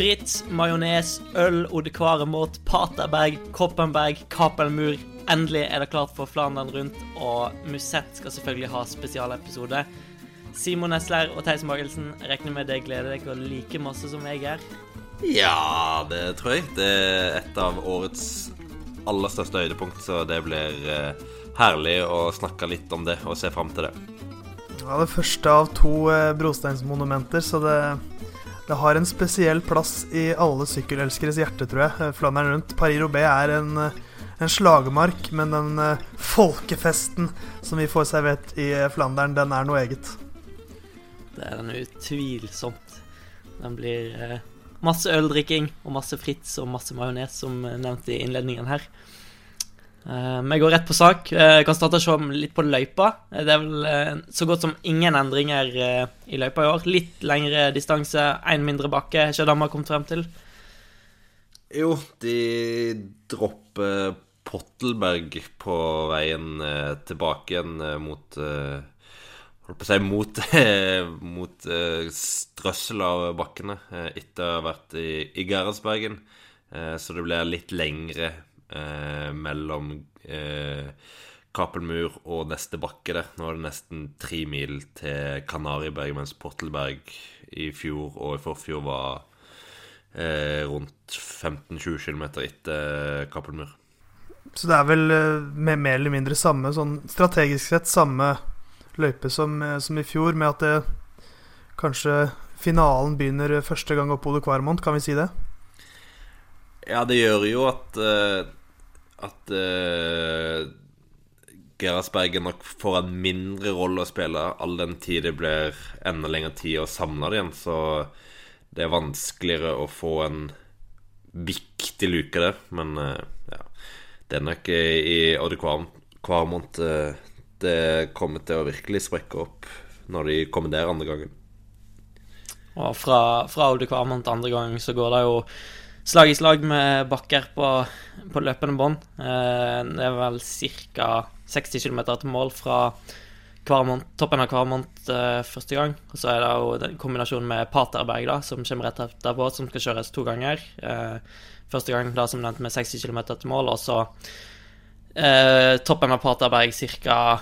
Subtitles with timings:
[0.00, 4.96] Fritz, majones, øl, odekvaremot, Paterberg, Koppenberg, Kapelmur.
[5.30, 9.84] Endelig er det klart for Flandern rundt, og Musett skal selvfølgelig ha spesialepisode.
[10.56, 14.64] Simon Nesler og Theis Magelsen, regner med det gleder dere like masse som jeg er.
[15.24, 16.64] Ja, det tror jeg.
[16.76, 18.50] Det er et av årets
[19.08, 21.26] aller største høydepunkt, så det blir eh,
[21.58, 23.94] herlig å snakke litt om det og se fram til det.
[24.80, 27.76] Ja, det første av to eh, brosteinsmonumenter, så det,
[28.68, 31.92] det har en spesiell plass i alle sykkelelskeres hjerte, tror jeg.
[32.00, 32.74] Eh, Flandern rundt.
[32.80, 33.76] Paris-Roubais er en,
[34.40, 37.28] en slagmark, men den eh, folkefesten
[37.60, 40.14] som vi får servert i Flandern, den er noe eget.
[41.40, 42.98] Det er den utvilsomt.
[43.60, 44.40] Den blir eh,
[44.84, 48.84] masse øldrikking og masse Fritz og masse majones, som nevnt i innledningen her.
[50.04, 51.32] Eh, Vi går rett på sak.
[51.32, 53.08] Eh, kan starte å se litt på løypa.
[53.32, 56.86] Eh, Det er vel eh, så godt som ingen endringer eh, i løypa i år.
[56.88, 60.26] Litt lengre distanse, én mindre bakke, har ikke Danmark kommet frem til?
[61.72, 62.38] Jo, de
[63.30, 64.16] dropper
[64.50, 65.74] Pottelberg på
[66.10, 66.58] veien
[67.06, 68.34] tilbake igjen mot
[69.70, 70.38] Holdt på å si mot,
[71.38, 76.16] mot eh, strøssel av bakkene eh, etter å ha vært i, i Gerhardsbergen.
[76.74, 78.32] Eh, så det blir litt lengre
[78.66, 79.92] eh, mellom
[80.26, 80.90] eh,
[81.54, 83.30] Kapelmur og neste bakke der.
[83.38, 87.14] Nå er det nesten tre mil til Kanariberg, mens Pottelberg
[87.54, 89.22] i fjor og i forfjor var
[90.18, 93.70] eh, rundt 15-20 km etter Kapelmur.
[94.50, 98.34] Så det er vel eh, med mer eller mindre samme, sånn strategisk sett samme
[99.00, 100.76] løype som, eh, som i fjor, med at det
[101.80, 105.28] kanskje finalen begynner første gang opp Ode Kvarmont, kan vi si det?
[106.88, 108.48] Ja, det gjør jo at eh,
[109.20, 110.64] At uh,
[111.80, 115.76] Gerhardsbergen nok får en mindre rolle å spille, all den tid det blir
[116.08, 117.50] enda lengre tid å samle det igjen.
[117.52, 117.76] Så
[118.72, 120.40] det er vanskeligere å få en
[121.36, 122.56] viktig luke der.
[122.72, 123.20] Men uh,
[123.52, 123.60] ja,
[124.30, 127.18] det er nok eh, i Odd Kvarmont eh,
[127.62, 129.68] det kommer til å virkelig sprekke opp
[130.10, 131.36] når de kommer der andre gangen.
[132.80, 135.36] Og fra, fra Olde Kvarmont andre gang så går det jo
[136.10, 137.70] slag i slag med bakker på,
[138.32, 139.08] på løpende bånd.
[139.20, 140.40] Eh, det er vel
[140.94, 141.10] ca.
[141.50, 142.80] 60 km til mål fra
[143.66, 145.96] Kvarmont, toppen av Kvarmont eh, første gang.
[146.10, 149.68] Og så er det jo den kombinasjonen med Paterberg, da, som kommer rett etterpå, som
[149.70, 150.62] skal kjøres to ganger.
[150.80, 154.00] Eh, første gang da som nevnt med 60 km til mål, og så
[155.14, 156.72] eh, toppen av Paterberg
[157.02, 157.40] ca.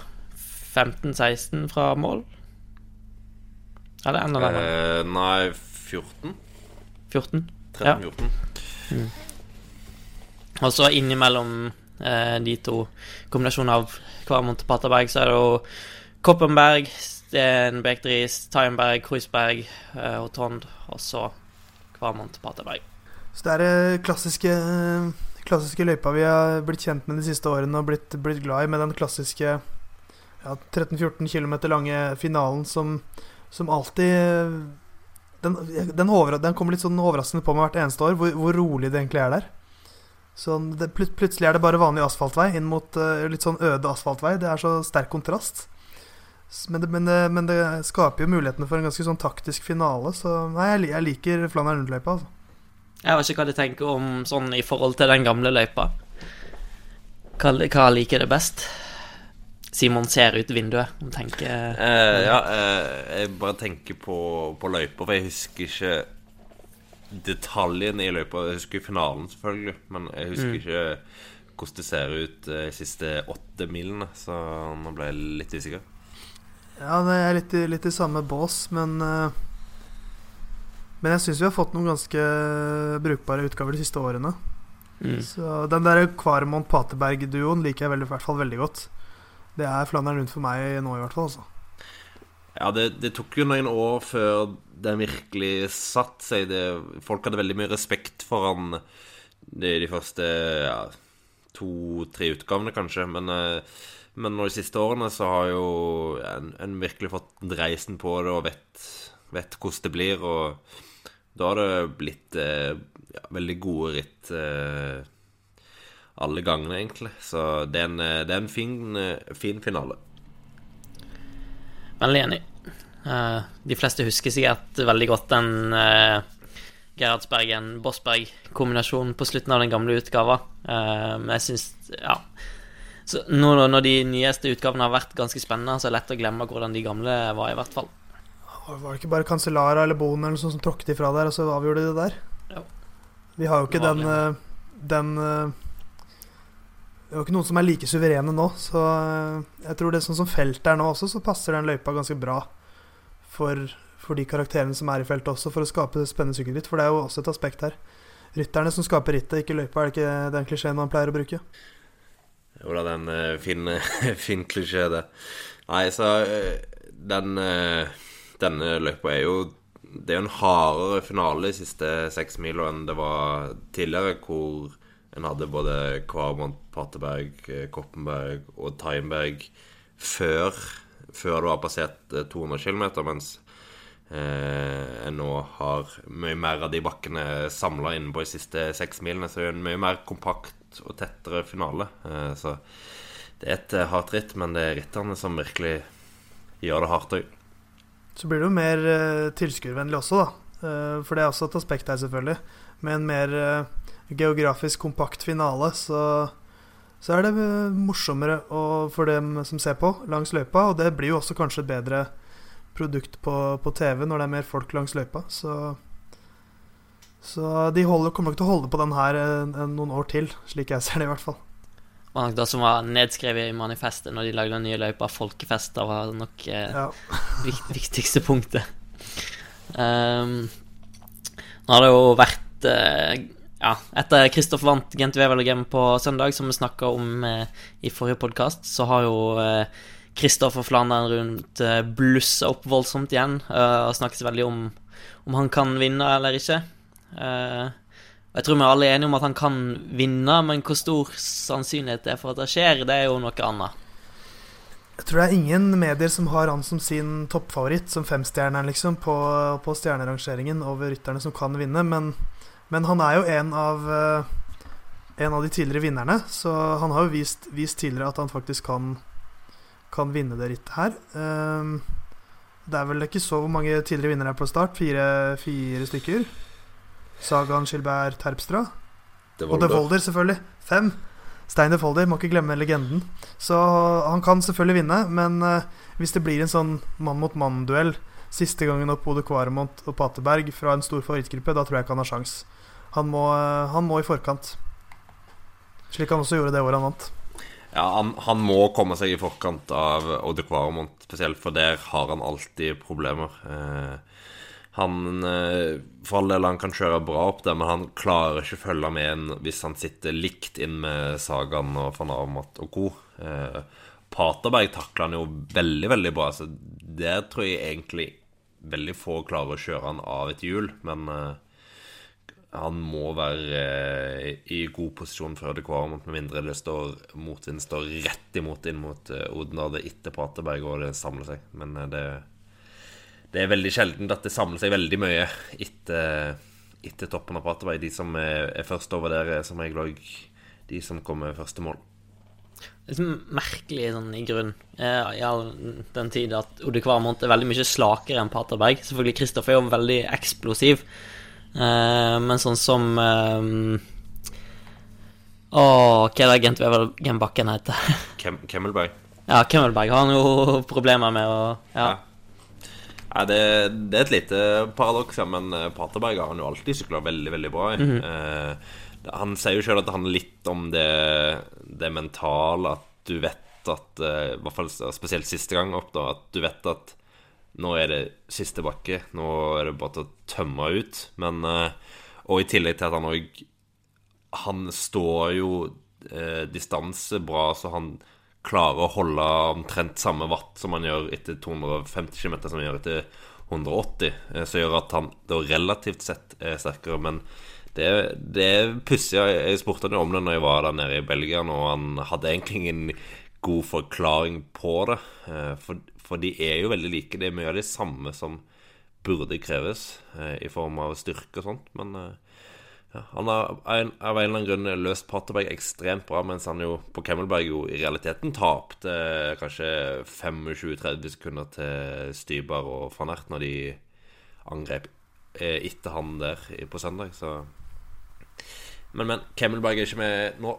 [0.75, 2.25] 15-16 fra mål.
[4.07, 5.01] Eller enda nærmere.
[5.01, 5.51] Eh, nei,
[5.89, 6.35] 14?
[7.11, 7.51] 14.
[7.81, 7.97] Ja.
[7.99, 9.09] 13-14.
[10.63, 11.71] Og så innimellom
[12.01, 12.81] eh, de to
[13.31, 13.95] kombinasjonen av
[14.29, 15.53] Kvarmont og Paterberg, så er det jo
[16.27, 21.29] Koppenberg, Sten Bektris, Timeberg, Kruisberg eh, og Trond, og så
[21.99, 22.85] Kvarmont og Paterberg.
[23.35, 24.55] Så det er det klassiske,
[25.49, 28.71] klassiske løypa vi har blitt kjent med de siste årene og blitt, blitt glad i,
[28.71, 29.57] med den klassiske
[30.45, 32.99] ja, 13-14 km lange finalen som,
[33.51, 34.69] som alltid
[35.41, 35.57] den,
[35.95, 38.91] den, over, den, kommer litt sånn overraskende på meg hvert eneste år, hvor, hvor rolig
[38.91, 39.49] det egentlig er der.
[40.39, 43.91] Så det, plut, plutselig er det bare vanlig asfaltvei inn mot uh, litt sånn øde
[43.91, 44.37] asfaltvei.
[44.39, 45.67] Det er så sterk kontrast.
[46.71, 50.15] Men det, men, det, men det, skaper jo mulighetene for en ganske sånn taktisk finale,
[50.17, 52.38] så nei, jeg, jeg liker Flandern Rundløypa, altså.
[53.05, 55.89] Jeg vet ikke hva de tenker om sånn i forhold til den gamle løypa.
[57.39, 58.67] Hva, hva liker det best?
[59.79, 62.87] Simon ser ut vinduet og tenker eh, Ja, eh,
[63.21, 64.17] jeg bare tenker på,
[64.59, 68.49] på løypa, for jeg husker ikke detaljene i løypa.
[68.49, 70.57] Jeg husker finalen, selvfølgelig, men jeg husker mm.
[70.59, 70.83] ikke
[71.59, 74.35] hvordan det ser ut eh, de siste åtte milene, så
[74.79, 75.87] nå ble jeg litt usikker.
[76.79, 79.39] Ja, det er litt, litt i samme bås, men uh,
[81.03, 82.23] Men jeg syns vi har fått noen ganske
[83.05, 84.33] brukbare utgaver de siste årene.
[84.99, 85.21] Mm.
[85.23, 88.89] Så den der Kvarmont-Paterberg-duoen liker jeg veldig, i hvert fall veldig godt.
[89.59, 91.31] Det er Flandern rundt for meg nå, i hvert fall.
[91.31, 91.47] altså
[92.59, 96.49] ja, det, det, tok jo noen år før den virkelig satt seg.
[96.51, 96.63] Det,
[97.07, 98.81] folk hadde veldig mye respekt for han
[99.47, 100.27] de, de første
[100.65, 100.81] ja,
[101.55, 103.07] to-tre utgavene, kanskje.
[103.15, 103.31] Men,
[104.19, 105.69] men nå de siste årene så har jo
[106.25, 108.89] en, en virkelig fått dreisen på det og vet,
[109.37, 110.27] vet, hvordan det blir.
[110.27, 110.83] Og
[111.39, 112.73] da har det blitt eh,
[113.15, 114.99] ja, veldig gode ritt eh,
[116.19, 117.13] alle gangene, egentlig.
[117.23, 118.99] Så det er en, det er en fin,
[119.39, 119.95] fin finale.
[122.01, 122.41] Veldig enig.
[123.07, 123.41] Eh,
[123.71, 126.21] de fleste husker sikkert veldig godt den uh,
[126.99, 130.37] Gerhardsbergen-Bossberg-kombinasjonen på slutten av den gamle utgava.
[130.67, 131.65] jeg syns
[131.95, 132.17] Ja.
[133.09, 136.21] Så nå når de nyeste utgavene har vært ganske spennende, så er det lett å
[136.21, 137.89] glemme hvordan de gamle var, i hvert fall.
[138.69, 141.47] Var det ikke bare Cancellara eller Bonen eller sånt som tråkket ifra der, og så
[141.49, 142.19] avgjorde de det der?
[142.53, 142.63] Ja.
[143.39, 144.05] Vi har jo ikke den,
[144.93, 145.15] den
[147.09, 148.81] det er jo ikke noen som er like suverene nå, så
[149.65, 152.17] jeg tror det er sånn som feltet er nå også, så passer den løypa ganske
[152.21, 152.43] bra
[153.33, 153.63] for,
[154.03, 156.69] for de karakterene som er i feltet også, for å skape spennende sykkelritt.
[156.69, 157.79] For det er jo også et aspekt her.
[158.37, 159.81] Rytterne som skaper rittet, ikke løypa.
[159.81, 161.41] Er det ikke den klisjeen man pleier å bruke?
[162.61, 163.09] Jo da, den
[163.41, 163.73] fin,
[164.27, 165.07] fin klisjé, det.
[165.73, 166.11] Nei, så
[167.09, 168.05] den uh,
[168.43, 169.39] Denne løypa er jo
[169.83, 174.75] Det er jo en hardere finale de siste seks mila enn det var tidligere, hvor
[175.17, 175.77] en hadde både
[176.11, 177.41] Kvarmont, Paterberg,
[177.73, 179.47] Koppenberg og Timeberg
[179.97, 180.53] før,
[181.15, 183.31] før du har passert 200 km, mens
[184.13, 189.03] eh, en nå har mye mer av de bakkene samla inne på de siste seks
[189.05, 189.31] milene.
[189.31, 191.89] Så det er en mye mer kompakt og tettere finale.
[192.05, 192.59] Eh, så
[193.41, 195.81] det er et eh, hardt ritt, men det er ritterne som virkelig
[196.65, 197.35] gjør det hardt òg.
[198.19, 200.29] Så blir det jo mer uh, tilskuervennlig også, da.
[200.59, 202.35] Uh, for det er også et aspekt her, selvfølgelig.
[202.83, 206.01] Med en mer uh, geografisk kompakt finale, så,
[206.99, 207.47] så er det
[207.79, 208.41] morsommere
[208.91, 210.73] for dem som ser på, langs løypa.
[210.73, 212.07] Og det blir jo også kanskje et bedre
[212.79, 215.23] produkt på, på TV når det er mer folk langs løypa.
[215.31, 215.77] Så,
[217.23, 219.21] så de holder, kommer nok til å holde på den her
[219.69, 221.39] noen år til, slik jeg ser det i hvert fall.
[222.13, 225.11] Var nok det som var nedskrevet i manifestet når de lagde den nye løypa.
[225.13, 226.87] Folkefester var nok eh, ja.
[227.79, 228.65] viktigste punktet.
[229.77, 230.49] Um,
[231.67, 233.13] nå har det jo vært eh,
[233.59, 238.23] ja, etter Kristoff vant Gent Wevelgem på søndag, som vi snakka om eh, i forrige
[238.23, 239.17] podkast, så har jo
[240.19, 243.41] Kristoff eh, og Flandern rundt eh, blussa opp voldsomt igjen.
[243.53, 244.69] Eh, og snakkes veldig om
[245.29, 246.63] om han kan vinne eller ikke.
[248.33, 249.61] Eh, jeg tror vi er alle enige om at han kan
[249.99, 253.45] vinne, men hvor stor sannsynlighet det er for at det skjer, det er jo noe
[253.45, 253.85] annet.
[254.99, 258.97] Jeg tror det er ingen medier som har han som sin toppfavoritt, som femstjerneren, liksom,
[258.99, 259.15] på,
[259.63, 262.13] på stjernerangeringen over rytterne som kan vinne, men
[262.69, 264.33] men han er jo en av uh,
[265.19, 268.69] en av de tidligere vinnerne, så han har jo vist, vist tidligere at han faktisk
[268.69, 268.93] kan,
[269.91, 270.93] kan vinne det rittet her.
[271.17, 271.81] Um,
[272.69, 274.77] det er vel ikke så mange tidligere vinnere på start.
[274.79, 276.23] Fire, fire stykker.
[277.25, 278.65] Sagan, Gilbert, Terpstra.
[279.47, 280.39] Og De Volder, selvfølgelig.
[280.65, 280.93] Fem.
[281.49, 283.03] Stein De Volder, må ikke glemme legenden.
[283.41, 285.67] Så han kan selvfølgelig vinne, men uh,
[285.99, 287.95] hvis det blir en sånn mann-mot-mann-duell
[288.35, 291.95] siste gangen opp Ode Kvaremont og Paterberg fra en stor favorittgruppe, da tror jeg ikke
[291.97, 292.35] han har sjans.
[292.97, 293.25] Han må,
[293.73, 294.55] han må, i forkant.
[295.93, 297.09] Slik han også gjorde det året han vant.
[297.73, 302.13] Ja, han, han, må komme seg i forkant av Ode Kvaremont, spesielt, for der har
[302.13, 303.33] han alltid problemer.
[303.45, 303.97] Eh,
[304.79, 308.61] han eh, For all del, han kan kjøre bra opp der, men han klarer ikke
[308.61, 312.71] å følge med en hvis han sitter likt inn med Sagaen og van Armat og
[312.77, 312.87] co.
[313.19, 313.59] Eh,
[314.15, 316.31] Paterberg takler han jo veldig, veldig bra.
[316.33, 318.09] Så der tror jeg egentlig
[318.71, 321.35] veldig få klarer å kjøre han av et hjul, men eh,
[322.55, 323.61] han må være
[324.55, 328.81] i god posisjon før det kvarer, med mindre det står motvind står rett imot inn
[328.81, 331.45] mot Odnade etter Paterberg og det samler seg.
[331.61, 332.07] Men det,
[333.35, 335.27] det er veldig sjelden at det samler seg veldig mye
[335.61, 336.39] etter,
[336.87, 337.81] etter toppen av Paterberg.
[337.83, 340.01] De som er, er først over der, er som regel òg
[340.69, 341.79] de som kommer først til mål.
[342.59, 345.43] Det er liksom merkelig sånn i grunn, i all
[345.95, 348.81] den tid at Ode Kvarmont er veldig mye slakere enn Paterberg.
[348.85, 350.83] Selvfølgelig Kristoffer er jo veldig eksplosiv.
[351.55, 353.51] eh, men sånn som eh,
[355.49, 355.63] Å,
[356.09, 357.93] hva er det Gent Wevelgem Bakken heter?
[358.21, 358.91] Kem Kemmelberg.
[359.29, 361.41] Ja, Kemmelberg har han jo problemer med å
[361.77, 361.87] Ja.
[361.87, 361.89] ja.
[363.09, 363.41] Det,
[363.89, 364.41] det, er et lite
[364.77, 367.79] paradoks, ja, men eh, Paterberg har han jo alltid sykla veldig, veldig bra i.
[367.81, 368.03] Mm -hmm.
[368.05, 368.57] eh,
[369.15, 373.69] han sier jo sjøl at det handler litt om det, det mentale, at du vet
[373.69, 376.95] at eh, I hvert fall spesielt siste gang opp, da, at du vet at
[377.59, 379.03] nå er det siste bakke.
[379.19, 381.01] Nå er det bare til å tømme ut.
[381.17, 381.71] Men uh,
[382.31, 383.43] Og i tillegg til at han òg
[384.45, 385.51] Han står jo
[386.13, 387.97] eh, distanse bra, så han
[388.47, 392.81] klarer å holde omtrent samme watt som han gjør etter 250 km, som han gjør
[392.81, 393.05] etter
[393.49, 394.19] 180.
[394.35, 397.01] Uh, som gjør at han da relativt sett er sterkere.
[397.03, 397.23] Men
[397.77, 399.21] det, det er pussig.
[399.21, 402.05] Jeg spurte han jo om det når jeg var der nede i Belgia, og han
[402.11, 402.85] hadde egentlig ingen
[403.45, 404.99] god forklaring på det.
[405.63, 407.21] For, for de er jo veldig like.
[407.21, 408.41] Det er mye av det samme som
[409.09, 411.71] burde kreves eh, i form av styrke og sånt.
[411.79, 412.28] Men eh,
[413.13, 417.05] Han har av en, eller annen grunn løst Paterberg ekstremt bra, mens han jo på
[417.07, 418.95] Kemmelberg jo i realiteten tapte
[419.41, 419.71] kanskje
[420.09, 423.55] 25-30 sekunder til Stybar og van Ert når de
[424.49, 424.89] angrep
[425.39, 427.45] eh, etter han der på søndag, så
[428.93, 429.21] Men, men.
[429.37, 430.55] Kemmelberg er ikke med nå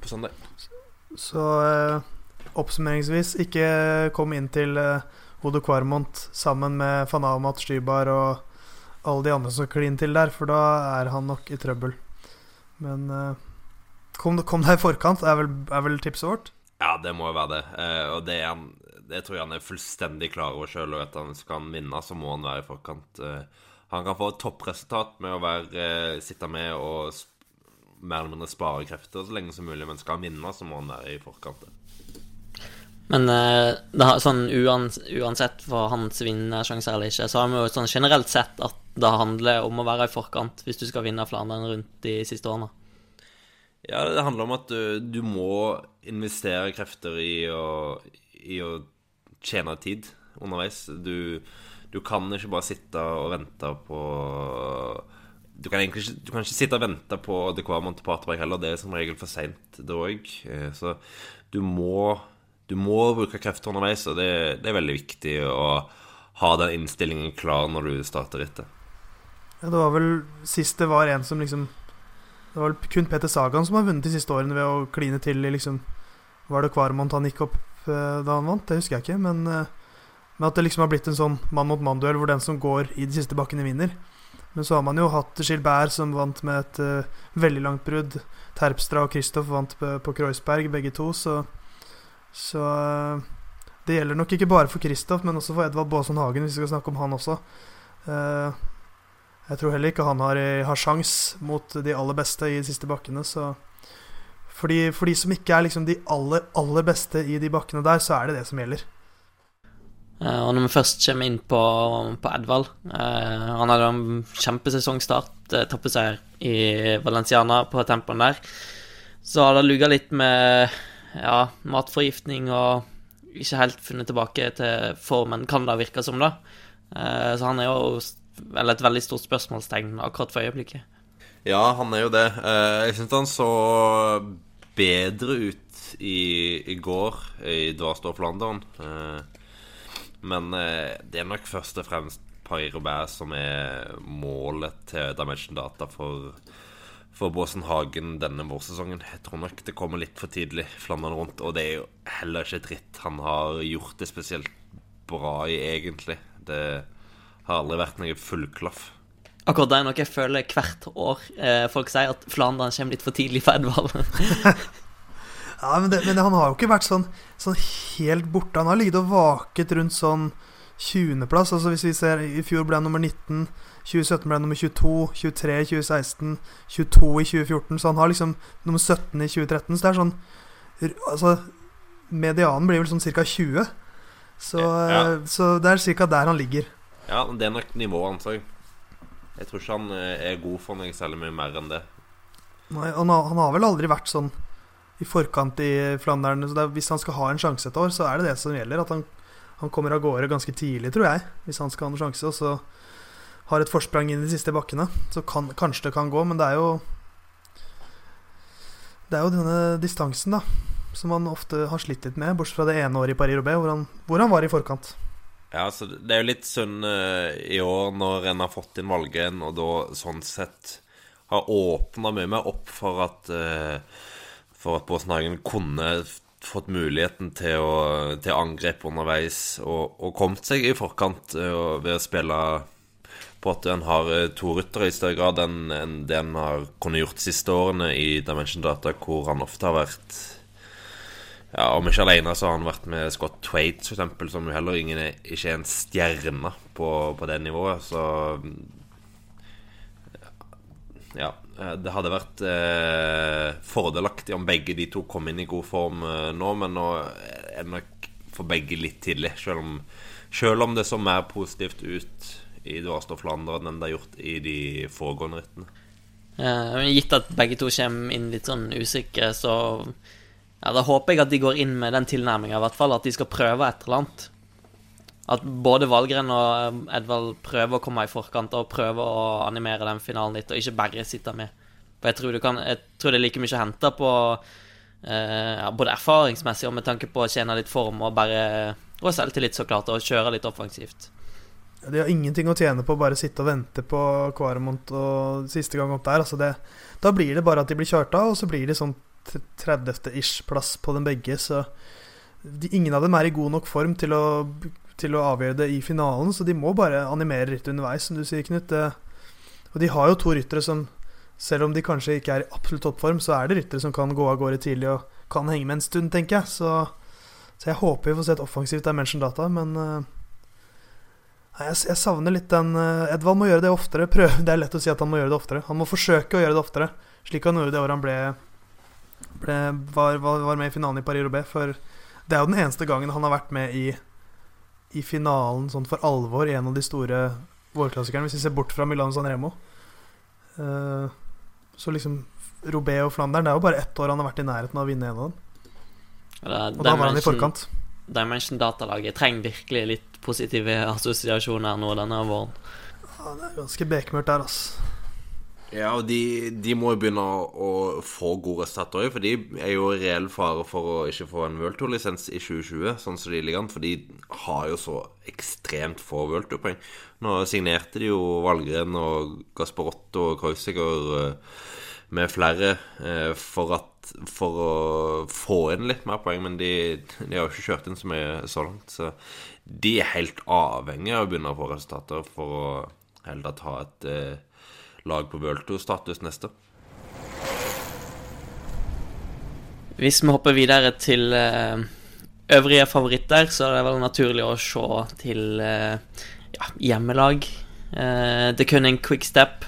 [0.00, 0.32] på søndag.
[1.20, 2.06] Så eh,
[2.56, 3.66] oppsummeringsvis, ikke
[4.16, 5.04] kom inn til eh,
[5.42, 8.47] Hodo Kvarmont sammen med van Amat, Stybar og
[9.08, 10.60] alle de andre som klin til der, for da
[10.98, 11.94] er han nok i trøbbel.
[12.84, 13.46] Men eh,
[14.18, 16.52] kom, kom deg i forkant, er vel, er vel, tipset vårt?
[16.78, 17.62] Ja, det må jo være det.
[17.84, 20.94] Eh, og det, er, det, tror jeg han er fullstendig klar over sjøl.
[20.94, 23.24] Og at han skal han vinne, så må han være i forkant.
[23.24, 25.88] Eh, han kan få et toppresultat med å være,
[26.22, 27.16] sitte med og
[28.04, 30.82] mer eller mindre spare krefter så lenge som mulig, men skal han vinne, så må
[30.82, 31.64] han være i forkant.
[33.08, 38.28] Men det, sånn uansett hva hans vinnersjanser eller ikke, så har vi jo sånn generelt
[38.28, 41.90] sett at det handler om å være i forkant hvis du skal vinne Flandern rundt
[42.04, 42.70] de siste årene?
[43.86, 45.78] Ja, det handler om at du, du må
[46.08, 47.98] investere krefter i å,
[48.34, 48.80] i å
[49.44, 50.08] tjene tid
[50.42, 50.84] underveis.
[51.04, 51.40] Du,
[51.92, 54.00] du, kan ikke bare sitte og vente på
[55.58, 58.62] Du kan egentlig du kan ikke sitte og vente på det hver til Paterberg heller.
[58.62, 60.26] Det er som regel for seint, det òg.
[60.50, 60.98] Eh, så
[61.54, 62.18] du må,
[62.68, 64.30] du må bruke krefter underveis, og det,
[64.62, 65.68] det er veldig viktig å
[66.38, 68.77] ha den innstillingen klar når du starter rittet.
[69.60, 70.10] Ja, det var vel
[70.46, 71.66] sist det var en som liksom
[72.52, 75.18] Det var vel kun Peter Sagan som har vunnet de siste årene ved å kline
[75.18, 75.80] til i liksom
[76.46, 77.56] Var det Kvarmont han gikk opp
[77.88, 78.62] uh, da han vant?
[78.68, 79.18] Det husker jeg ikke.
[79.20, 79.66] Men, uh,
[80.38, 83.18] men, at det liksom har blitt en sånn mann-mot-mann-duell hvor den som går i de
[83.18, 83.92] siste bakkene, vinner.
[84.54, 88.16] Men så har man jo hatt Gilbert som vant med et uh, veldig langt brudd.
[88.56, 91.10] Terpstra og Kristoff vant på, Kreuzberg, begge to.
[91.12, 91.42] Så,
[92.32, 92.64] så
[93.84, 96.62] det gjelder nok ikke bare for Kristoff, men også for Edvald Baasen Hagen, hvis vi
[96.62, 97.36] skal snakke om han også.
[98.08, 98.67] Uh,
[99.48, 102.66] jeg tror heller ikke han har, eh, har sjans mot de aller beste i de
[102.68, 103.54] siste bakkene, så
[104.58, 107.84] for de, for de som ikke er liksom de aller, aller beste i de bakkene
[107.86, 108.82] der, så er det det som gjelder.
[110.18, 111.58] Uh, og når vi først kommer inn på,
[112.18, 115.30] på Edvald eh, Han hadde en kjempesesongstart.
[115.70, 118.40] Tappet seg i Valenciana på tempoen der.
[119.22, 120.74] Så har det luga litt med
[121.14, 122.88] ja, matforgiftning og
[123.38, 126.34] ikke helt funnet tilbake til formen, kan det virke som, da.
[126.96, 128.00] Eh, så han er jo
[128.40, 130.86] vel et veldig stort spørsmålstegn akkurat for øyeblikket.
[131.46, 132.26] Ja, han er jo det.
[132.42, 133.50] Eh, jeg syns han så
[134.78, 138.62] bedre ut i, i går i Dvarstad-Flandern.
[138.82, 139.20] Eh,
[140.28, 145.88] men eh, det er nok først og fremst Paris-Roubert som er målet til Dimension Data
[145.90, 146.32] for,
[147.14, 149.04] for Båsen Hagen denne vårsesongen.
[149.04, 151.42] Jeg tror nok det kommer litt for tidlig Flandern rundt.
[151.44, 154.52] Og det er jo heller ikke dritt han har gjort det spesielt
[155.08, 156.18] bra i, egentlig.
[156.48, 156.62] Det
[157.48, 158.88] har aldri vært noe fullklaff.
[159.48, 161.22] Akkurat det er noe jeg føler hvert år.
[161.40, 163.94] Eh, folk sier at Flandern kommer litt for tidlig for Edvald.
[165.62, 167.06] ja, men, det, men, han har jo ikke vært sånn,
[167.40, 168.60] sånn helt borte.
[168.60, 170.28] Han har ligget og vaket rundt sånn
[170.78, 171.54] 20.-plass.
[171.56, 173.48] Altså hvis vi ser I fjor ble han nummer 19,
[173.88, 176.38] 2017 ble han nummer 22, 23 i 2016,
[176.76, 177.80] 22 i 2014.
[177.80, 178.36] Så han har liksom
[178.68, 179.72] nummer 17 i 2013.
[179.72, 180.16] Så det er sånn
[180.78, 181.32] Altså,
[182.14, 183.24] medianen blir vel sånn ca.
[183.26, 183.64] 20.
[184.38, 185.00] Så, ja.
[185.26, 186.06] så det er ca.
[186.06, 186.68] der han ligger.
[187.08, 188.42] Ja, det er nok nivået hans òg.
[189.38, 191.80] Jeg tror ikke han eh, er god for noe særlig mye mer enn det.
[192.74, 194.28] Nei, han har, han har vel aldri vært sånn
[194.98, 195.70] i forkant i
[196.02, 196.44] Flandern.
[196.48, 198.54] Så er, hvis han skal ha en sjanse et år, så er det det som
[198.56, 198.82] gjelder.
[198.82, 199.04] At han,
[199.62, 201.24] han kommer av gårde ganske tidlig, tror jeg.
[201.46, 202.26] Hvis han skal ha en sjanse.
[202.28, 202.56] Og så
[203.48, 204.88] har et forsprang inn de siste bakkene.
[205.14, 206.70] Så kan, kanskje det kan gå, men det er jo
[209.08, 210.42] Det er jo denne distansen, da.
[210.92, 213.86] Som han ofte har slitt litt med, bortsett fra det ene året i Paris-Roubais, hvor,
[214.04, 214.90] hvor, han var i forkant.
[215.50, 218.90] Ja, så Det er jo litt synd uh, i år når en har fått inn
[218.92, 220.78] Valgren, og da sånn sett
[221.32, 223.80] har åpna mye mer opp for at uh,
[224.58, 225.90] For at Båsen kunne
[226.42, 227.76] fått muligheten til å,
[228.22, 232.40] til angrep underveis og, og kommet seg i forkant uh, ved å spille
[233.38, 237.04] på at en har to ryttere i større grad enn, enn det en har kunnet
[237.04, 240.18] gjort de siste årene i Dimension Data, hvor han ofte har vært
[241.52, 244.76] ja, Om ikke alene så har han vært med Scott Twaite, f.eks., som jo heller
[244.76, 247.84] ingen er, ikke er en stjerne på, på det nivået.
[247.88, 248.02] Så
[251.16, 251.32] Ja.
[251.58, 256.28] Det hadde vært eh, fordelaktig om begge de to kom inn i god form eh,
[256.30, 259.32] nå, men nå er det nok for begge litt tidlig.
[259.40, 259.72] Selv om,
[260.30, 262.28] selv om det så mer positivt ut
[262.62, 264.60] i Dvarstad og Flandern enn det har gjort i de
[264.92, 265.66] foregående rittene.
[266.38, 269.56] Ja, gitt at begge to kommer inn litt sånn usikre, så
[270.62, 273.66] ja, Da håper jeg at de går inn med den tilnærminga, at de skal prøve
[273.68, 274.28] et eller annet.
[275.28, 280.00] At både Valgren og Edvald prøver å komme i forkant og prøver å animere den
[280.00, 281.52] finalen litt, og ikke bare sitte med.
[282.00, 285.94] For jeg tror, kan, jeg tror det er like mye å hente på eh, både
[285.94, 288.42] erfaringsmessig og med tanke på å tjene litt form og bare
[288.98, 291.10] Og selvtillit, så klart, og kjøre litt offensivt.
[291.86, 294.00] De har ingenting å tjene på å bare sitte og vente på
[294.34, 296.24] Kvaremont og siste gang opp der.
[296.24, 296.48] Altså det,
[297.04, 298.96] da blir det bare at de blir kjørt av, og så blir de sånn
[299.34, 301.38] 30.-ish plass på dem begge.
[301.40, 301.64] Så
[302.42, 304.24] de, ingen av dem er i god nok form til å,
[304.98, 308.24] til å, avgjøre det i finalen, så de må bare animere litt underveis, som du
[308.26, 308.72] sier, Knut.
[308.72, 310.86] og de har jo to ryttere som,
[311.38, 314.14] selv om de kanskje ikke er i absolutt toppform, så er det ryttere som kan
[314.14, 316.50] gå av gårde tidlig og kan henge med en stund, tenker jeg.
[316.50, 316.70] Så,
[317.58, 320.00] så jeg håper vi får se et offensivt Dimension Data, men uh,
[321.58, 324.08] jeg, jeg, savner litt den uh, Edvald må gjøre det oftere.
[324.10, 325.64] Prøv, det er lett å si at han må gjøre det oftere.
[325.68, 326.92] Han må forsøke å gjøre det oftere,
[327.28, 328.18] slik han gjorde det året han ble,
[329.42, 329.58] ble
[329.94, 331.48] var, var, var, med i finalen i Paris-Roubais.
[331.50, 333.86] For det er jo den eneste gangen han har vært med i,
[334.96, 337.22] i finalen sånn for alvor i en av de store
[337.78, 339.52] vårklassikerne, hvis vi ser bort fra Milano San Remo.
[340.58, 341.06] Uh,
[341.78, 342.22] så liksom
[342.74, 344.82] Robé og Flandern Det er jo bare ett år han har vært i nærheten av
[344.82, 345.36] å vinne en av dem.
[346.38, 347.66] Ja, og da var han i forkant.
[348.08, 352.54] Dimension Datalaget trenger virkelig litt positive assosiasjoner nå denne våren.
[353.18, 354.87] Ja, det er ganske bekmørkt der, altså.
[355.68, 357.70] Ja, og de, de, må jo begynne å, å
[358.04, 361.42] få gode resultater òg, for de er jo i reell fare for å ikke få
[361.44, 363.92] en World Tour-lisens i 2020, sånn som de ligger an, for de
[364.46, 364.96] har jo så
[365.28, 366.78] ekstremt få World Tour-poeng.
[367.26, 371.54] Nå signerte de jo Valgren og Gasparotto og Kreuziger eh,
[372.16, 372.72] med flere
[373.04, 374.72] eh, for, at, for, å
[375.28, 376.72] få inn litt mer poeng, men de,
[377.20, 378.88] de har jo ikke kjørt inn så mye så langt.
[378.96, 379.12] Så
[379.68, 382.68] de er helt avhengige av å begynne å få resultater for å
[383.28, 384.36] heller ta et eh,
[385.08, 385.68] lag på World
[386.22, 386.50] neste.
[389.98, 391.80] Hvis vi hopper videre til uh,
[392.54, 394.84] øvrige favoritter, så er det vel naturlig å se
[395.24, 395.96] til uh,
[396.54, 397.48] ja, hjemmelag.
[397.88, 399.62] Det kunne en Quickstep,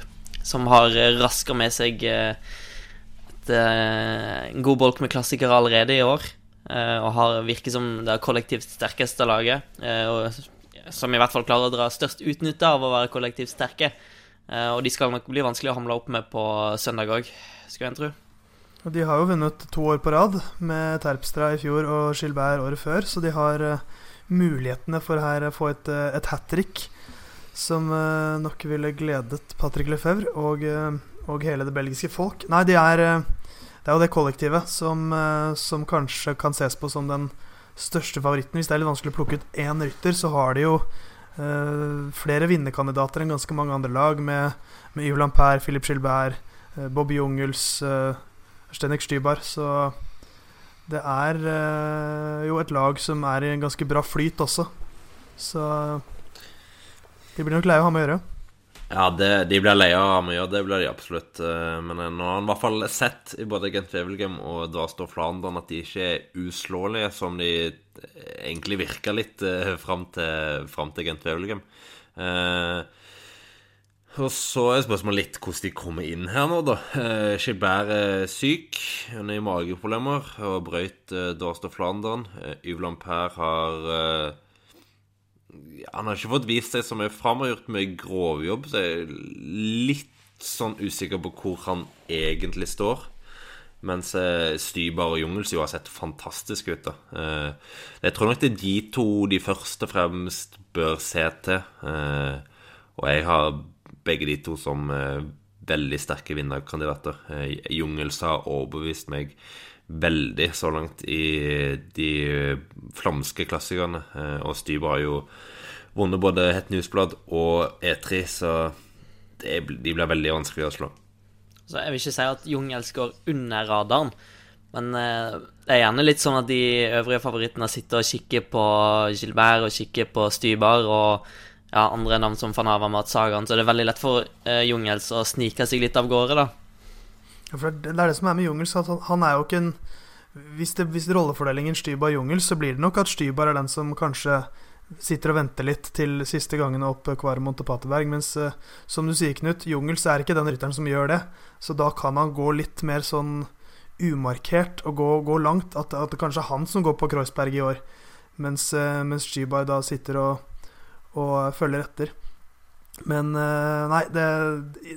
[0.45, 6.27] som har raska med seg et, en god bolk med klassikere allerede i år.
[6.69, 9.65] og har virker som det kollektivt sterkeste laget.
[9.81, 10.37] og
[10.89, 13.93] som i hvert fall klarer å dra størst utnytte av å være kollektivt sterke.
[14.51, 16.43] Eh, og de skal nok bli vanskelig å hamle opp med på
[16.81, 17.31] søndag òg,
[17.71, 18.11] skulle en tro.
[18.81, 22.65] Og de har jo vunnet to år på rad, med Terpstra i fjor og Skilberg
[22.65, 23.83] året før, så de har uh,
[24.33, 26.87] mulighetene for her å få et, uh, et hat trick
[27.61, 27.91] som
[28.41, 30.63] nok ville gledet Patrick Lefebvre og,
[31.27, 32.47] og, hele det belgiske folk.
[32.49, 35.11] Nei, de er, det er jo det kollektivet som,
[35.59, 37.27] som kanskje kan ses på som den
[37.75, 38.57] største favoritten.
[38.57, 40.79] Hvis det er litt vanskelig å plukke ut én rytter, så har de jo
[41.37, 44.57] flere vinnerkandidater enn ganske mange andre lag, med,
[44.95, 46.37] med Yves Lampert, Philip Gilbert,
[46.77, 48.19] uh, Bobby Jungels, uh,
[48.75, 49.41] Stenek Stybar.
[49.47, 49.93] Så
[50.91, 51.39] det er
[52.49, 54.67] jo et lag som er i en ganske bra flyt også.
[55.39, 55.63] Så
[57.37, 58.21] de blir nok lei å ha med å gjøre.
[58.91, 61.39] Ja, det, de blir leia av mye, det blir de absolutt.
[61.39, 65.61] Men nå har han i hvert fall sett i både Gent Wevelgem og Dvaster Flandern
[65.61, 67.51] at de ikke er uslåelige, som de
[68.43, 71.63] egentlig virka litt eh, fram til, frem til Gent Wevelgem.
[72.19, 72.83] Eh,
[74.19, 76.81] og så er spørsmålet litt hvordan de kommer inn her nå, da.
[76.99, 78.79] Eh, er syk,
[79.15, 82.27] han er mageproblemer og brøyt eh, Flandern.
[82.67, 84.39] Yvland Per har eh,
[85.95, 89.05] Han har ikke fått vist seg så mye fram, har gjort mye grovjobb, så jeg
[89.05, 89.15] er
[89.91, 93.09] litt sånn usikker på hvor han egentlig står.
[93.89, 96.91] Mens eh, Stybar og Jungels jo har sett fantastiske ut.
[96.91, 96.95] da.
[97.17, 101.63] Eh, jeg tror nok det er de to de først og fremst bør se til.
[101.89, 102.37] Eh,
[103.01, 103.63] og jeg har
[104.05, 104.91] begge de to som
[105.71, 107.17] veldig sterke vinnerkandidater.
[107.73, 109.33] Jungels har overbevist meg
[109.91, 112.11] veldig så langt i de
[112.95, 114.05] flamske klassikerne.
[114.47, 115.17] Og Styber har jo
[115.99, 118.53] vunnet både Het Newsblad og E3, så
[119.43, 120.91] det, de blir veldig vanskelig å slå.
[121.71, 124.13] Så jeg vil ikke si at Jungels går under radaren.
[124.75, 126.63] Men eh, det er gjerne litt sånn at de
[127.01, 128.65] øvrige favorittene sitter og kikker på
[129.17, 131.27] Gilbert og kikker på Stybar og
[131.71, 135.11] ja, andre navn som Fanava Matsagaen, Sagaen, så det er veldig lett for eh, Jungels
[135.15, 136.47] å snike seg litt av gårde, da.
[137.51, 139.61] Ja, for det er det som er med Jungels, at han, han er jo ikke
[139.61, 139.75] en
[140.55, 144.45] Hvis, det, hvis rollefordelingen Stybar-Jungels, så blir det nok at Stybar er den som kanskje
[144.99, 148.09] sitter og venter litt til siste gangen opp Kvaremont og Paterberg.
[148.11, 148.55] Mens uh,
[148.87, 151.21] som du sier, Knut, Jungels er ikke den rytteren som gjør det.
[151.63, 153.45] Så da kan han gå litt mer sånn
[154.01, 155.75] umarkert og gå, gå langt.
[155.75, 157.83] At, at, det kanskje er han som går på Kreuzberg i år.
[158.41, 160.65] Mens, uh, mens Shibai da sitter og,
[161.19, 162.15] og følger etter.
[163.09, 164.27] Men uh, nei, det,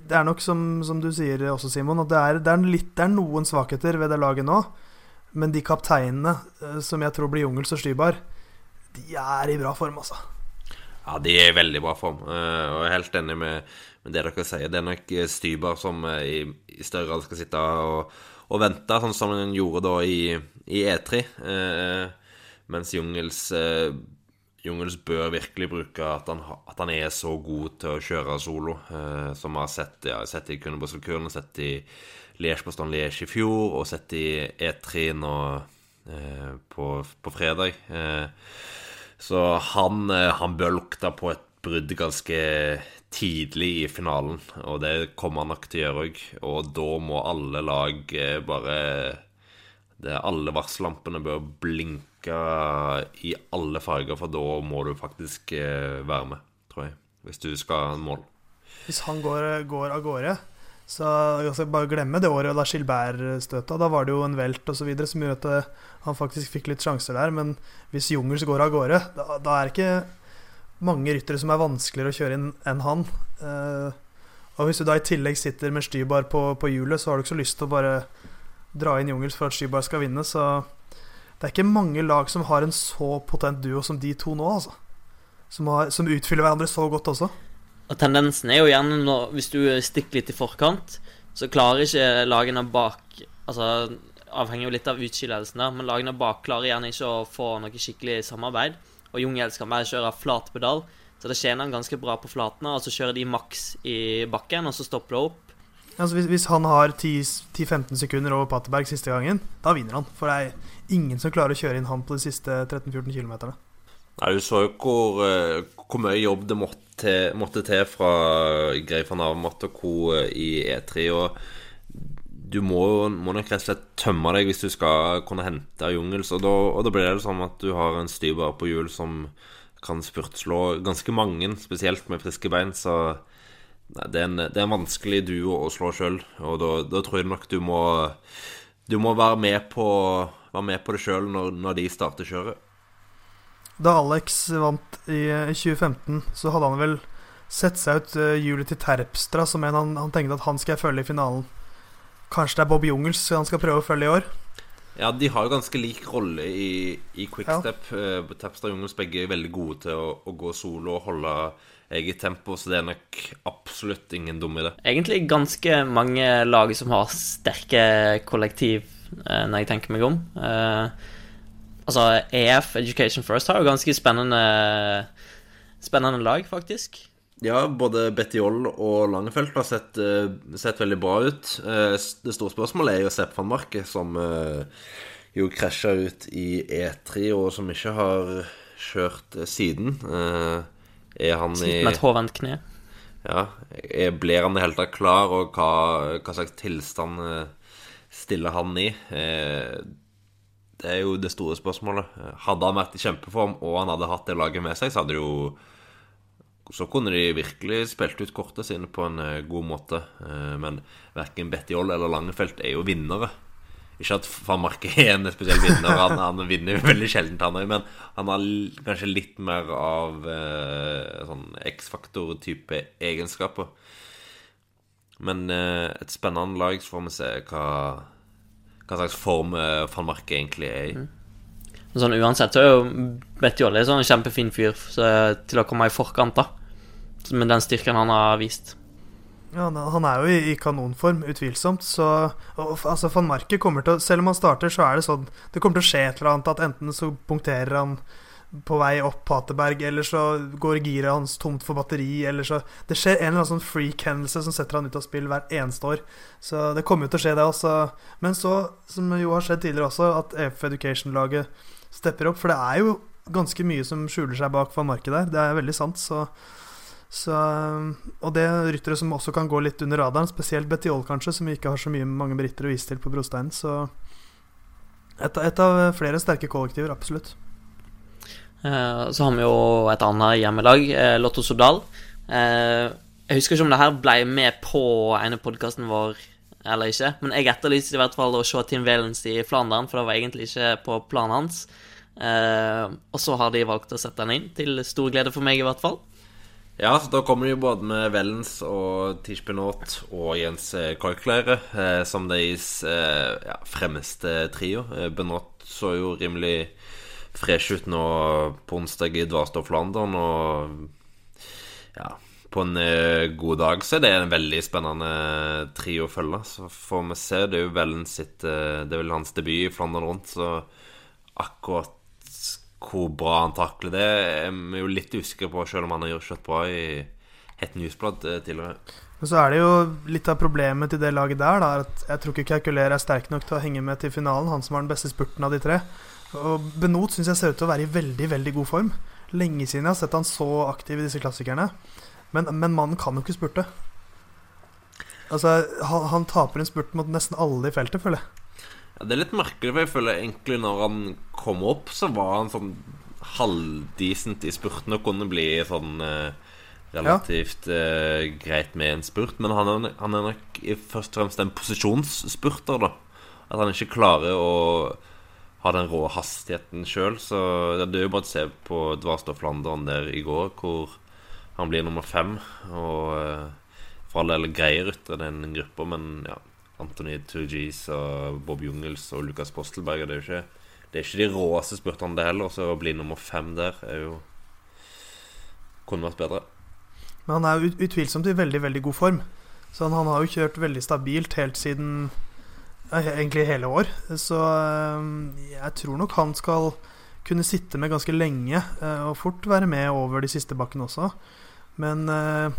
[0.03, 2.91] det, er nok som, som, du sier også, Simon, at det er, det er, litt,
[2.97, 4.59] det er noen svakheter ved det laget nå.
[5.39, 6.35] Men de kapteinene
[6.83, 8.19] som jeg tror blir Jungels og Stybar,
[8.93, 10.19] de er i bra form, altså.
[11.03, 12.21] Ja, de er i veldig bra form.
[12.23, 13.71] eh, Og jeg er helt enig med,
[14.03, 14.69] med det dere sier.
[14.71, 16.37] Det er nok eh, Stybar som eh, i,
[16.77, 18.13] i større grad skal sitte og,
[18.49, 20.19] og vente, sånn som han gjorde da i,
[20.69, 21.23] i E3.
[21.43, 22.05] eh,
[22.71, 23.89] Mens Jungels eh,
[24.63, 26.39] Jungels bør virkelig bruke at han,
[26.71, 30.21] at han er så god til å kjøre solo, eh, som vi har sett, ja,
[30.29, 31.71] sett i Kundebrøsselkuren, sett i
[32.39, 35.35] Liège-Bastogne-Liège i fjor, og sett i E3 nå
[36.07, 37.75] eh, på, på fredag.
[37.91, 38.47] Eh,
[39.19, 42.39] så han, eh, han bør lukte på et brudd ganske
[43.13, 46.23] tidlig i finalen, og det kommer han nok til å gjøre òg.
[46.47, 48.79] Og da må alle lag eh, bare
[50.03, 56.29] det, Alle varsellampene bør blinke i alle farger, for da må du faktisk eh, være
[56.33, 56.95] med, tror jeg.
[57.23, 58.23] Hvis du skal ha en mål.
[58.85, 60.33] Hvis han går, går av gårde,
[60.85, 61.07] så
[61.39, 63.77] altså, bare glemme det året da Skilberg støta.
[63.79, 65.69] Da var det jo en velt videre som gjorde at eh,
[66.07, 67.31] han faktisk fikk litt sjanser der.
[67.31, 67.55] Men
[67.93, 72.11] hvis Jungels går av gårde, da, da er det ikke mange ryttere som er vanskeligere
[72.11, 73.05] å kjøre inn enn han.
[73.39, 74.01] Eh,
[74.59, 77.23] og hvis du da i tillegg sitter med Stybar på, på hjulet, så har du
[77.23, 77.93] ikke så lyst til å bare
[78.73, 80.25] dra inn Jungels for at Stybar skal vinne.
[80.27, 80.43] Så
[81.43, 84.45] det er ikke mange lag som har en så potent duo som de to nå,
[84.47, 84.71] altså.
[85.51, 87.27] Som, har, som utfyller hverandre så godt også.
[87.91, 90.95] Og tendensen er jo gjerne når, hvis du stikker litt i forkant,
[91.35, 93.01] så klarer ikke lagene bak
[93.43, 93.65] Altså
[94.31, 97.75] avhenger jo litt av utskillelsen der, men lagene bak klarer gjerne ikke å få noe
[97.75, 98.77] skikkelig samarbeid.
[99.11, 100.85] Og Jungel skal bare kjøre flat pedal,
[101.19, 102.71] så det tjener han ganske bra på flatene.
[102.71, 103.97] Og så kjører de maks i
[104.31, 105.57] bakken, og så stopper det opp.
[105.97, 110.07] Altså hvis, hvis han har 10-15 sekunder over Patterberg siste gangen, da vinner han.
[110.15, 113.53] For det er ingen som klarer å kjøre inn han på de siste 13-14 km.
[114.21, 118.11] Nei, Du så jo hvor, eh, hvor mye jobb det måtte, måtte til fra
[118.85, 119.93] Grey van Avermaet og co.
[120.29, 121.09] i E3.
[121.11, 121.37] Og
[122.53, 126.31] du må, må nok rett og slett tømme deg hvis du skal kunne hente Jungels.
[126.35, 129.27] Og da, og da blir det sånn at du har en styrbar på hjul som
[129.83, 132.71] kan spurtslå ganske mange, spesielt med friske bein.
[132.77, 132.93] Så
[133.97, 136.21] nei, det, er en, det er en vanskelig duo å slå sjøl.
[136.45, 137.81] Og da, da tror jeg nok du må
[138.89, 139.85] Du må være med på,
[140.53, 142.59] være med på det sjøl når, når de starter kjøret.
[143.83, 146.95] Da Alex vant i eh, 2015, så hadde han vel
[147.49, 150.79] sett seg ut eh, hjulet til Terpstra som en han, han tenkte at han skal
[150.81, 151.47] følge i finalen.
[152.33, 154.29] Kanskje det er Bob Jungels han skal prøve å følge i år?
[154.99, 156.73] Ja, de har jo ganske lik rolle i,
[157.17, 157.87] i quickstep.
[157.89, 158.19] Ja.
[158.39, 161.33] Tapster og Jungels begge er veldig gode til å, å, gå solo og holde
[161.93, 164.73] eget tempo, så det er nok absolutt ingen dum idé.
[164.85, 167.83] Egentlig ganske mange lag som har sterke
[168.29, 168.87] kollektiv,
[169.19, 170.17] eh, når jeg tenker meg om.
[170.37, 170.89] Uh,
[171.85, 174.41] altså EF, Education First, har jo ganske spennende
[175.83, 177.01] Spennende lag, faktisk.
[177.43, 181.55] Ja, både Bettiol og Langefelt har sett, uh, sett veldig bra ut.
[181.65, 184.63] Uh, det store spørsmålet er jo Sepp van Marke, som uh,
[185.35, 188.31] jo krasja ut i E3, og som ikke har
[188.83, 189.95] kjørt siden.
[190.03, 192.59] er han Sitt med et hovent kne.
[193.23, 193.47] Ja.
[194.19, 197.21] Blir han i det hele tatt klar, og hva, hva slags tilstand
[198.13, 198.89] stiller han i?
[200.83, 202.11] det er jo det store spørsmålet.
[202.43, 205.15] Hadde han vært i kjempeform, og han hadde hatt det laget med seg, så hadde
[205.15, 205.55] det jo
[206.71, 209.99] så kunne de virkelig spilt ut kortet sine på en uh, god måte.
[210.23, 210.79] Uh, men
[211.15, 213.29] verken Oll eller Langefelt er jo vinnere.
[213.99, 217.67] Ikke at van Marke er en spesiell vinner, han, han vinner jo veldig sjelden, han
[217.69, 217.83] men
[218.15, 218.45] han har
[218.87, 223.69] kanskje litt mer av uh, sånn X-faktor-type egenskaper.
[225.23, 227.67] Men et spennende lag, så får vi se hva,
[228.89, 231.05] hva slags form van Marke egentlig er i.
[231.93, 231.99] Mm.
[232.01, 232.85] Sånn Uansett så er jo
[233.41, 236.49] Bettiol en sånn kjempefin fyr så, til å komme i forkant, da.
[237.31, 238.75] Med den styrken han har vist.
[239.53, 241.83] Ja, Han er jo i kanonform, utvilsomt.
[241.85, 242.05] Så
[242.57, 245.27] og, altså, Van Marke kommer til å Selv om han starter, så er det sånn
[245.53, 247.97] Det kommer til å skje et eller annet at enten så punkterer han
[248.65, 252.97] på vei opp Paterberg, eller så går giret hans tomt for batteri, eller så Det
[252.97, 256.03] skjer en eller annen sånn freak-hendelse som setter han ut av spill hvert eneste år.
[256.37, 257.71] Så det kommer jo til å skje, det også.
[258.21, 258.53] Men så,
[258.85, 261.49] som jo har skjedd tidligere også, at EF Education-laget
[261.93, 262.39] stepper opp.
[262.41, 262.97] For det er jo
[263.33, 265.29] ganske mye som skjuler seg bak Van Marke der.
[265.31, 266.01] Det er veldig sant.
[266.01, 266.25] Så,
[267.13, 267.37] så
[268.19, 271.47] Og det er ryttere som også kan gå litt under radaren, spesielt Bettiol, kanskje, som
[271.49, 273.53] vi ikke har så mye mange briter å vise til på brosteinen.
[273.53, 273.83] Så
[275.19, 277.35] et, et av flere sterke kollektiver, absolutt.
[278.63, 279.55] Uh, så har vi jo
[279.91, 281.81] et annet hjemmelag, uh, Lotto Sodal.
[282.29, 282.95] Uh,
[283.27, 284.83] jeg husker ikke om det her ble med på
[285.17, 286.15] en av podkasten vår
[286.65, 289.99] eller ikke, men jeg etterlyste i hvert fall å se Tim Valens i Flandern, for
[289.99, 291.65] det var egentlig ikke på planen hans.
[292.15, 295.65] og så har de valgt å sette han inn, til stor glede for meg i
[295.65, 295.99] hvert fall.
[296.77, 301.59] Ja, så da kommer de jo både med Vellens og Tish Benot og Jens Korkleire
[301.69, 304.87] eh, som deres eh, ja, fremste trio.
[304.97, 306.71] Eh, Benot så jo rimelig
[307.37, 308.01] fresh ut nå
[308.65, 312.09] på onsdag i Dvarstad London, Og ja,
[312.53, 315.09] på en eh, god dag så er det en veldig spennende
[315.77, 316.43] trio å følge.
[316.45, 317.41] Så får vi se.
[317.49, 320.55] Det er jo Vellen sitt eh, Det er vel hans debut i Flandern rundt, så
[321.41, 321.99] akkurat
[322.83, 324.07] hvor bra han takler det,
[324.43, 326.83] er vi jo litt usikre på, selv om han har gjort kjørt bra i
[327.61, 328.75] Het Newsblad eh, tidligere.
[329.21, 329.71] Men så er det jo
[330.11, 333.31] litt av problemet til det laget der, da, at jeg tror ikke Kaukuler er sterk
[333.31, 335.61] nok til å henge med til finalen, han som har den beste spurten av de
[335.63, 335.79] tre.
[336.37, 338.91] Og Benot syns jeg ser ut til å være i veldig, veldig god form.
[339.33, 341.69] Lenge siden jeg har sett han så aktiv i disse klassikerne.
[342.33, 343.67] Men, men mannen kan jo ikke spurte.
[345.33, 348.67] Altså, han, han taper en spurt mot nesten alle i feltet, føler jeg.
[348.97, 350.99] Ja, det er litt merkelig, for jeg føler egentlig når han
[351.37, 352.73] kom opp, så var han sånn
[353.37, 356.33] halvdisent i spurten og kunne bli sånn eh,
[356.93, 359.39] relativt eh, greit med en spurt.
[359.41, 362.93] Men han er, han er nok i først og fremst en posisjonsspurter, da.
[363.49, 364.51] At han ikke klarer å
[365.63, 367.17] ha den rå hastigheten sjøl.
[367.21, 367.39] Så
[367.85, 370.97] det er jo bare å se på Dvarstoff Landeren der i går, hvor
[371.57, 372.37] han blir nummer fem.
[372.71, 373.51] Og uh,
[374.09, 376.39] for all del greier ryttere den gruppa, men ja
[376.81, 380.09] Anthony Turgis og Bob Jungels og Lukas Postelberger.
[380.09, 382.51] Det er jo ikke, det er ikke de råeste spurtene, det heller.
[382.53, 384.17] Så å bli nummer fem der er jo
[385.89, 386.43] kunne vært bedre.
[387.27, 389.21] Men han er utvilsomt i veldig, veldig god form.
[389.73, 392.09] Så han, han har jo kjørt veldig stabilt helt siden
[392.93, 393.89] egentlig hele år.
[394.19, 395.05] Så øh,
[395.53, 396.73] jeg tror nok han skal
[397.27, 401.11] kunne sitte med ganske lenge, øh, og fort være med over de siste bakkene også.
[401.81, 402.51] Men øh,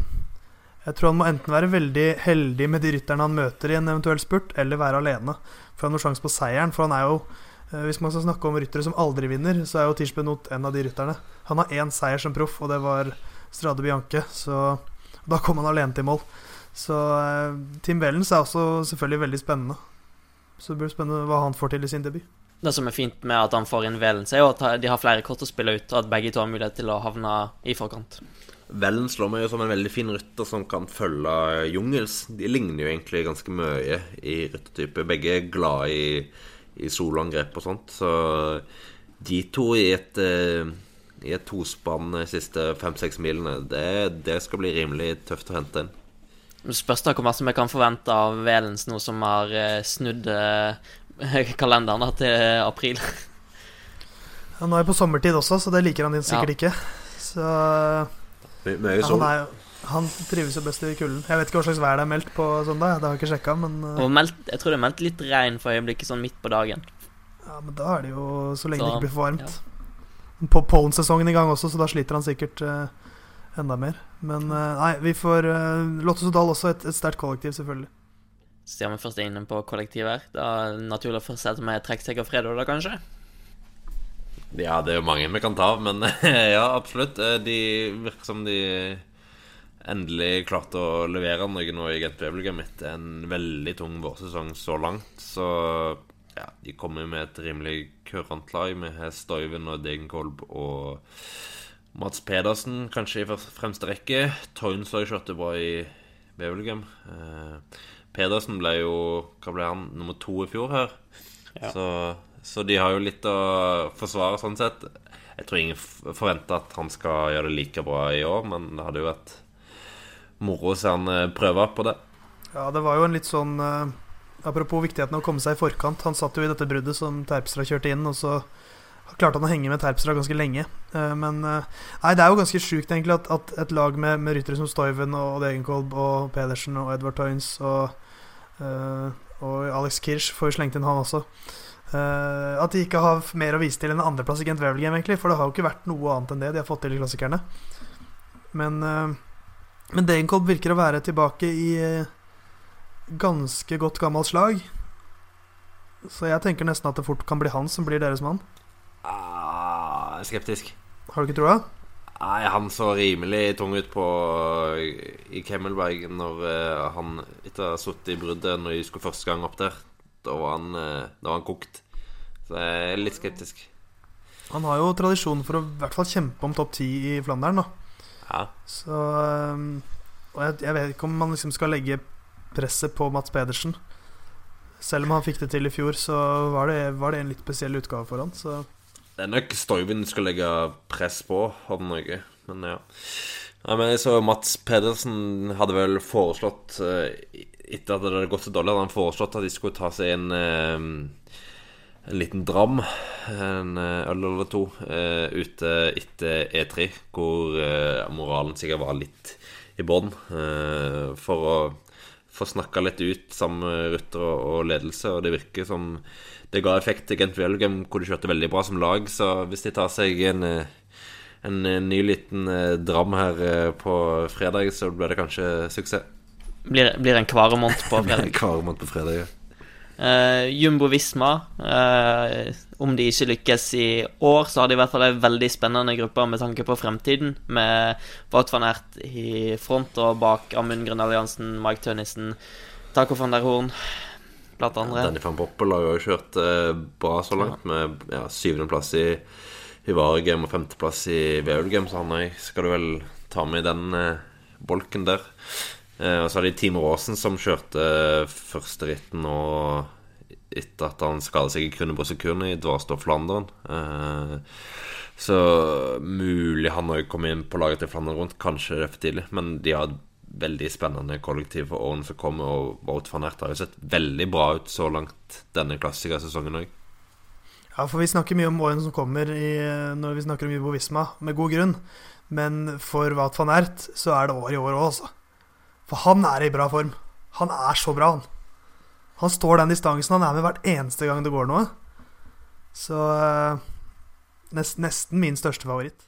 [0.86, 3.92] jeg tror han må enten være veldig heldig med de rytterne han møter i en
[3.92, 5.36] eventuell spurt, eller være alene
[5.74, 6.72] for han har noen sjanse på seieren.
[6.74, 7.20] For han er jo,
[7.88, 10.68] hvis man skal snakke om ryttere som aldri vinner, så er jo Tish Benot en
[10.68, 11.16] av de rytterne.
[11.50, 13.10] Han har én seier som proff, og det var
[13.54, 14.24] Strade Bianche.
[14.30, 14.78] Så
[15.26, 16.22] da kom han alene til mål.
[16.74, 19.76] Så eh, Tim Vellens er også selvfølgelig veldig spennende.
[20.58, 22.26] Så det blir spennende hva han får til i sin debut.
[22.64, 25.00] Det som er fint med at han får inn Velens, er jo at de har
[25.00, 27.34] flere kort å spille ut, og at begge to har mulighet til å havne
[27.68, 28.22] i forkant.
[28.74, 32.24] Velen slår meg jo som en veldig fin rytter som kan følge Jungels.
[32.32, 35.04] De ligner jo egentlig ganske mye i ryttertype.
[35.06, 36.06] Begge er glad i,
[36.80, 37.92] i soloangrep og sånt.
[37.92, 38.10] Så
[39.24, 40.72] de to i et, eh,
[41.24, 45.84] i et tospann de siste fem-seks milene, det, det, skal bli rimelig tøft å hente
[45.84, 45.92] inn.
[46.74, 50.24] Spørs da hvor mye vi kan forvente av Velens nå som har eh, snudd
[51.20, 53.00] eh, kalenderen til april.
[54.54, 56.54] Ja, nå er jeg på sommertid også, så det liker han din sikkert ja.
[56.54, 56.70] ikke.
[57.18, 57.46] Så
[58.64, 59.18] mye sol.
[59.18, 59.46] Ja,
[59.90, 61.24] han, han, trives jo best i kulden.
[61.26, 63.00] Jeg vet ikke hva slags vær det er meldt på søndag.
[63.00, 64.04] Det har jeg ikke sjekka, men uh...
[64.06, 66.86] meldt, Jeg tror det er meldt litt regn for øyeblikket, sånn midt på dagen.
[67.44, 69.58] Ja, men da er det jo så lenge så, det ikke blir for varmt.
[69.58, 70.46] Ja.
[70.54, 72.86] På pollensesongen i gang også, så da sliter han sikkert uh,
[73.60, 73.98] enda mer.
[74.24, 77.90] Men uh, nei, vi får uh, og Dahl også et, et sterkt kollektiv, selvfølgelig.
[78.64, 81.84] Siden vi først er inne på kollektiv her, da er det naturlig å fortsette med
[81.84, 82.96] Trekksekk og Fredo, da kanskje?
[84.56, 86.00] Ja, det er jo mange vi kan ta av, men
[86.56, 87.18] ja, absolutt.
[87.18, 87.58] Eh, de
[88.06, 88.56] virker som de
[89.84, 94.78] endelig klarte å levere noe nå i Gent Wevelgem etter en veldig tung vårsesong så
[94.80, 95.10] langt.
[95.20, 95.46] Så
[96.38, 97.76] ja, de kommer med et rimelig
[98.08, 101.02] kurant lag med Støyven og Degenkolb og
[101.98, 104.28] Mats Pedersen kanskje i fremste rekke.
[104.58, 105.74] Toynes har kjørt det bra i
[106.40, 106.82] Wevelgem.
[108.14, 108.94] Eh, Pedersen ble jo
[109.42, 109.88] Hva ble han?
[109.98, 110.94] Nummer to i fjor her.
[111.58, 111.74] Ja.
[111.74, 111.88] Så
[112.44, 113.36] så de har jo litt å
[113.96, 114.82] forsvare sånn sett.
[115.38, 118.84] Jeg tror ingen forventer at han skal gjøre det like bra i år, men det
[118.84, 119.32] hadde jo vært
[120.44, 121.94] moro å se han eh, prøve på det.
[122.52, 123.88] Ja, det var jo en litt sånn uh,
[124.44, 126.04] Apropos viktigheten av å komme seg i forkant.
[126.04, 128.36] Han satt jo i dette bruddet som Terpstra kjørte inn, og så
[129.16, 130.66] klarte han å henge med Terpstra ganske lenge.
[130.92, 134.36] Uh, men Nei, det er jo ganske sjukt, egentlig, at, at, et lag med, med
[134.36, 137.96] ryttere som Stoiven og Degenkolb og Pedersen og Edvard Toynes og,
[139.44, 141.24] og Alex Kirsch får slengt inn han også.
[141.94, 144.96] Uh, at de ikke har mer å vise til enn en andreplass i Gent Wevelgem,
[144.96, 145.18] egentlig.
[145.20, 146.98] For det har jo ikke vært noe annet enn det de har fått til i
[146.98, 147.42] klassikerne.
[148.58, 149.14] Men, uh,
[149.94, 151.70] men Degenkolb virker å være tilbake i
[153.20, 154.62] ganske godt gammelt slag.
[156.10, 158.40] Så jeg tenker nesten at det fort kan bli han som blir deres mann.
[159.04, 160.72] Ah, skeptisk.
[161.12, 161.60] Har du ikke troa?
[162.20, 164.04] Nei, han så rimelig tung ut på
[165.34, 166.44] i Kemmelberg når
[166.94, 169.74] han etter å ha sittet i bruddet når de skulle første gang opp der.
[170.24, 171.82] Da var han, da var han kokt.
[172.48, 173.64] Så jeg er litt skeptisk.
[174.52, 177.62] Han har jo tradisjon for å i hvert fall kjempe om topp ti i Flandern.
[177.62, 177.66] Da.
[178.28, 178.42] Ja.
[178.68, 179.82] Så um,
[180.34, 182.00] Og jeg, jeg, vet ikke om man liksom skal legge
[182.54, 183.74] presset på Mats Pedersen.
[184.84, 186.16] Selv om han fikk det til i fjor, så
[186.52, 188.34] var det, var det en litt spesiell utgave for han.
[188.36, 188.60] Så.
[189.14, 190.46] Det er nok Stoiven skal legge
[190.90, 192.20] press på, hadde noe.
[192.48, 192.78] Men ja.
[193.64, 197.14] Nei, men jeg så Mats Pedersen hadde vel foreslått eh,
[197.64, 200.10] Etter at det hadde gått så dårlig, hadde han foreslått at de skulle ta seg
[200.12, 200.88] en eh,
[202.04, 202.82] en liten dram,
[203.32, 207.56] en eh, øl eller to, ute etter E3, hvor
[208.12, 209.38] moralen sikkert var litt
[209.80, 210.10] i bånn,
[211.16, 211.56] for å
[212.34, 215.94] få snakka litt ut sammen med Rutter og ledelse, og det virker som
[216.54, 219.74] det ga effekt Gent Welgem, hvor de kjørte veldig bra som lag, så hvis de
[219.74, 220.72] tar seg en eh,
[221.44, 223.94] en eh, ny liten eh, dram her på
[224.32, 226.10] fredag, så blir det kanskje suksess.
[226.64, 228.30] Blir, blir en kvaremont på fredag.
[228.32, 229.30] Kvaremont på fredag, ja.
[229.94, 231.28] Uh, Jumbo Visma,
[231.62, 232.48] uh,
[232.82, 233.88] om de ikke lykkes i
[234.26, 237.36] år, så har de i hvert fall en veldig spennende gruppe med tanke på fremtiden,
[237.46, 238.00] med
[238.34, 242.32] Wout van Ert i front og bak Amund Grønn Alliansen, Mike Tønnesen,
[242.96, 243.70] Taco van der Horn,
[244.60, 245.08] blant andre.
[245.08, 246.70] Danny van Poppel har jo kjørt eh,
[247.02, 249.08] bra så langt, med ja, syvendeplass i,
[249.84, 252.86] Hivare Game og femteplass i Veulgame, så han òg skal du vel
[253.32, 254.22] ta med i den eh,
[254.64, 255.24] bolken der.
[255.98, 259.36] Eh, og så har de Team Aasen som kjørte eh, første ritten nå
[260.54, 263.50] etter at han skadet seg i Krunnebrossekurene i Dvarstoff Flandern.
[263.68, 264.38] Eh,
[265.20, 265.38] så
[266.00, 268.38] mulig han òg kom inn på laget til Flandern rundt.
[268.40, 269.92] Kanskje det er for tidlig, men de har
[270.40, 272.44] veldig spennende kollektiv for årene som kommer.
[272.44, 276.72] Og Wout van Ert har jo sett veldig bra ut så langt denne klassikersesongen òg.
[277.74, 279.54] Ja, for vi snakker mye om årene som kommer i,
[279.98, 281.74] når vi snakker om Ibo Visma, med god grunn.
[282.34, 285.10] Men for Wout van Ert så er det år i år òg, altså.
[285.90, 286.94] For han er i bra form.
[287.40, 288.22] Han er så bra, han.
[289.22, 290.16] Han står den distansen.
[290.16, 291.66] Han er med hvert eneste gang det går noe.
[292.74, 293.62] Så eh,
[294.56, 296.06] nest, nesten min største favoritt.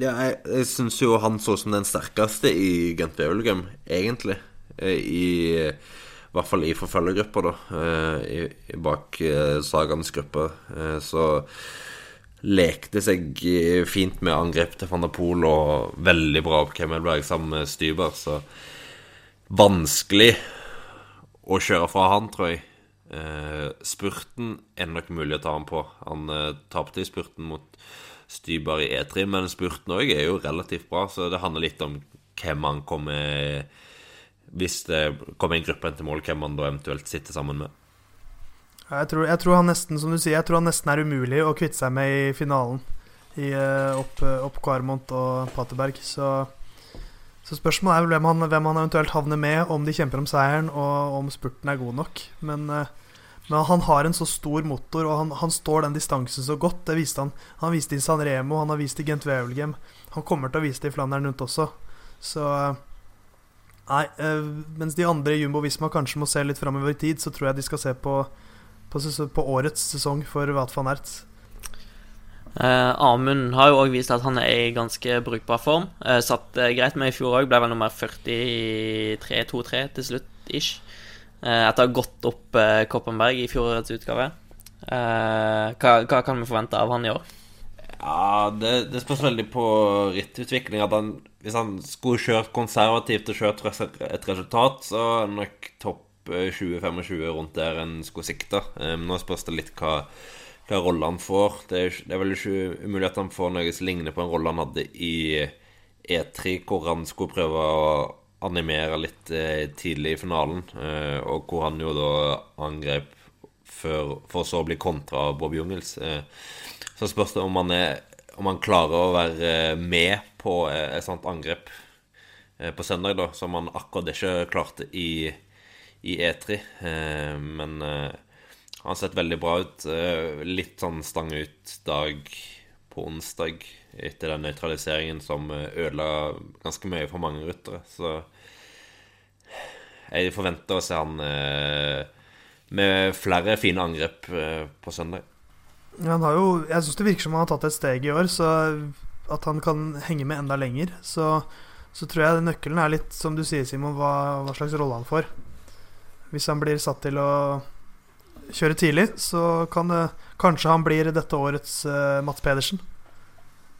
[0.00, 4.38] Ja, jeg, jeg syns jo han så som den sterkeste i Gent Wevelgem, egentlig.
[4.78, 5.24] Eh, I,
[5.68, 7.52] I hvert fall i forfølgergruppa, da.
[7.76, 8.22] eh,
[8.72, 10.46] I, bak eh, Sagaens gruppe.
[11.04, 11.26] Så
[12.42, 13.36] lekte seg
[13.86, 18.16] fint med angrep til van der Poel og veldig bra opp Kemmelberg sammen med Styber.
[18.16, 18.40] Så
[19.52, 20.32] vanskelig
[21.52, 22.64] å kjøre fra han, tror jeg.
[23.84, 25.84] Spurten er nok mulig å ta han på.
[26.08, 26.32] Han
[26.72, 27.76] tapte i spurten mot
[28.32, 31.98] Stybar i E3, men spurten òg er jo relativt bra, så det handler litt om
[32.40, 33.66] hvem han kommer
[34.52, 35.02] Hvis det
[35.40, 37.78] kommer en gruppe til mål, hvem han da eventuelt sitter sammen med.
[38.92, 41.38] Jeg tror, jeg tror han nesten, som du sier, jeg tror han nesten er umulig
[41.40, 42.82] å kvitte seg med i finalen.
[43.40, 45.96] I, eh, opp, opp Kvarmont og Paterberg.
[46.04, 46.28] Så,
[47.40, 50.68] så spørsmålet er hvem han, hvem han eventuelt havner med, om de kjemper om seieren,
[50.68, 52.24] og om spurten er god nok.
[52.44, 52.92] Men, eh,
[53.48, 56.84] men han har en så stor motor, og han, han står den distansen så godt.
[56.86, 57.32] Det viste han.
[57.64, 59.74] Han viste i San Remo, han har vist i Gent Wevelgem.
[60.14, 61.68] Han kommer til å vise det i Flandern rundt også.
[62.22, 62.46] Så
[63.90, 64.44] Nei, eh,
[64.78, 67.50] mens de andre i Jumbo Visma kanskje må se litt framover i tid, så tror
[67.50, 68.20] jeg de skal se på
[68.92, 69.00] på,
[69.34, 71.22] på årets sesong for Wat van Ertz.
[72.52, 75.88] Eh, Amund har jo òg vist at han er i ganske brukbar form.
[76.04, 80.82] Eh, satt eh, greit med i fjor òg, ble vel nummer 43-2-3 til slutt, ish.
[81.42, 84.30] Eh, etter å ha gått opp eh, Koppenberg i fjorårets utgave.
[84.86, 87.22] Eh, hva, hva kan vi forvente av han i år?
[88.02, 89.64] Ja, det, det spørs veldig på
[90.14, 90.82] rittutvikling.
[90.82, 95.68] At han, hvis han skulle kjørt konservativt og kjørt et resultat, så er det nok
[95.82, 98.64] topp eh, 20-25 rundt der en skulle sikta.
[98.78, 100.00] Eh, Nå spørs det litt hva,
[100.70, 101.62] hva rolle han får.
[101.70, 104.32] Det er, det er vel ikke umulig at han får noe som ligner på en
[104.34, 105.14] rolle han hadde i
[106.02, 107.86] E3, hvor han skulle prøve å
[108.46, 112.10] animere litt eh, tidlig i finalen, eh, og hvor han jo da
[112.66, 113.12] angrep
[113.66, 115.96] for, for så å bli kontra av Bob Jungels.
[115.98, 116.22] Eh,
[116.98, 118.02] så spørs det om han, er,
[118.38, 121.70] om han klarer å være med på et sånt angrep
[122.76, 125.32] på søndag, da, som han akkurat ikke klarte i,
[126.02, 126.58] i E3.
[126.80, 129.84] Eh, Men han har sett veldig bra ut.
[130.46, 132.22] Litt sånn stang ut dag
[132.92, 136.32] på onsdag etter den nøytraliseringen som ødela
[136.64, 137.82] ganske mye for mange ryttere.
[137.88, 138.20] Så
[140.12, 142.02] jeg forventer å se han eh,
[142.76, 145.24] med flere fine angrep eh, på søndag.
[146.00, 148.28] Han har jo, jeg syns det virker som han har tatt et steg i år,
[148.32, 148.48] så
[149.32, 150.92] at han kan henge med enda lenger.
[151.04, 151.28] Så,
[151.92, 155.08] så tror jeg nøkkelen er litt, som du sier, Simon, hva, hva slags rolle han
[155.08, 155.28] får.
[156.32, 157.30] Hvis han blir satt til å
[158.52, 160.06] kjøre tidlig, så kan det
[160.40, 162.80] kanskje han blir dette årets eh, Mats Pedersen.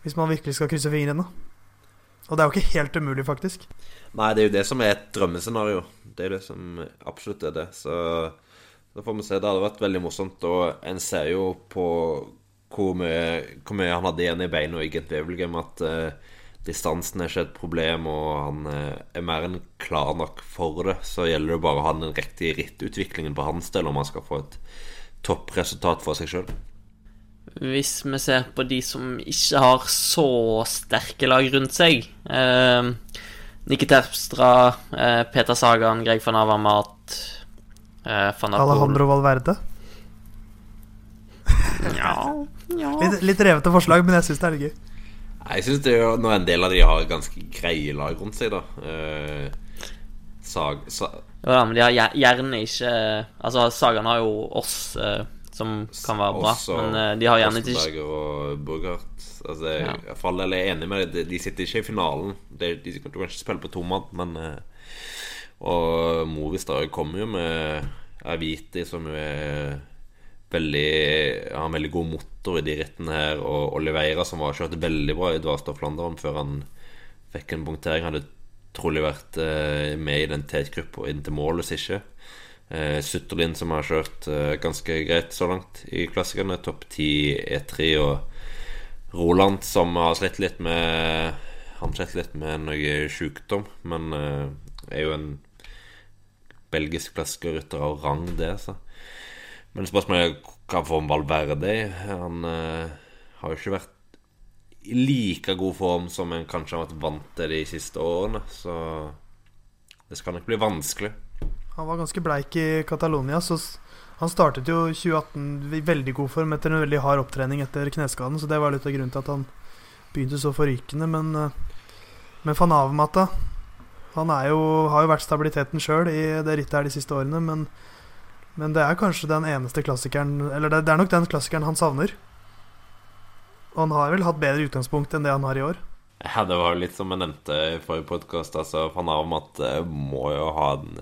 [0.05, 1.25] Hvis man virkelig skal krysse fingrene.
[2.29, 3.67] Og det er jo ikke helt umulig, faktisk.
[4.19, 5.83] Nei, det er jo det som er et drømmescenario.
[6.05, 7.67] Det er det som absolutt er det.
[7.77, 7.95] Så
[8.93, 9.41] da får vi se.
[9.41, 10.47] Det hadde vært veldig morsomt.
[10.49, 11.87] Og en ser jo på
[12.73, 17.21] hvor mye, hvor mye han hadde igjen i beina i Gent Wevelgem, at uh, distansen
[17.21, 20.99] er ikke et problem, og han uh, er mer enn klar nok for det.
[21.09, 24.25] Så gjelder det bare å ha den riktige rittutviklingen på hans del om han skal
[24.25, 24.61] få et
[25.27, 26.55] toppresultat for seg sjøl.
[27.61, 30.29] Hvis vi ser på de som ikke har så
[30.69, 32.89] sterke lag rundt seg eh,
[33.69, 34.53] Nikki Terpstra,
[34.91, 37.19] eh, Peter Sagan, Greg van Avamat
[38.07, 38.57] eh, van.
[38.59, 39.57] Alejandro Valverde.
[41.99, 42.15] Ja,
[42.79, 42.95] ja.
[43.03, 44.73] Litt, litt revete forslag, men jeg syns det er gøy.
[45.43, 45.87] Jeg syns
[46.23, 48.63] når en del av de har ganske greie lag rundt seg, da.
[48.87, 49.93] Eh,
[50.43, 51.11] sag, sa,
[51.43, 52.91] ja, men de har gjerne ikke
[53.43, 57.39] Altså, Sagan har jo oss eh, som kan være bra, Også, men eh, de har
[57.43, 59.27] gjerne ikke Kostenberger og Burghardt.
[59.49, 59.95] Altså, jeg, Ja.
[60.09, 61.13] jeg, all jeg er enig med deg.
[61.15, 62.35] De- De sitter ikke i finalen.
[62.51, 64.59] De, de, kan ikke spille på tomat, men eh,
[65.63, 67.85] Og Movistar kommer jo med
[68.25, 69.81] Aviti, som jo er
[70.53, 74.81] veldig Har en veldig god motor i de rittene her, og Oliveira, som var kjørte
[74.83, 76.57] veldig bra i Dvarstad Flandern før han
[77.33, 78.25] fikk en punktering, hadde
[78.77, 82.01] trolig vært eh, med i den tetgruppa inn til mål, hvis ikke.
[82.73, 87.89] Eh, Sutterlin, som har kjørt eh, ganske greit så langt i klassikerne, topp 10 E3,
[88.01, 91.35] og Roland, som har slitt litt med
[91.83, 94.47] Han slitt litt med noe sykdom, men eh,
[94.89, 95.27] er jo en
[96.73, 98.77] belgisk klassikerrytter av rang, det, så.
[99.77, 101.93] Men spørsmålet er hva får Valverde er.
[102.09, 102.95] Han eh,
[103.43, 104.17] har jo ikke vært
[104.89, 108.77] i like god form som en kanskje har vært vant til de siste årene, så
[110.09, 111.13] det skal nok bli vanskelig.
[111.77, 113.59] Han var ganske bleik i Catalonia, så
[114.19, 118.37] han startet jo 2018 i veldig god form etter en veldig hard opptrening etter kneskaden,
[118.39, 119.47] så det var litt av grunnen til at han
[120.13, 121.09] begynte så forrykende.
[121.09, 121.57] Men, eh,
[122.43, 123.33] men van Avermaet,
[124.13, 124.61] han jo,
[124.93, 127.65] har jo vært stabiliteten sjøl i det rittet her de siste årene, men,
[128.61, 131.79] men det er kanskje den eneste klassikeren Eller det, det er nok den klassikeren han
[131.81, 132.13] savner.
[133.73, 135.81] Og han har vel hatt bedre utgangspunkt enn det han har i år.
[136.23, 138.55] Ja, det var litt som jeg nevnte i forrige podkast.
[138.55, 141.01] Altså, Van Avermaet eh, må jo ha en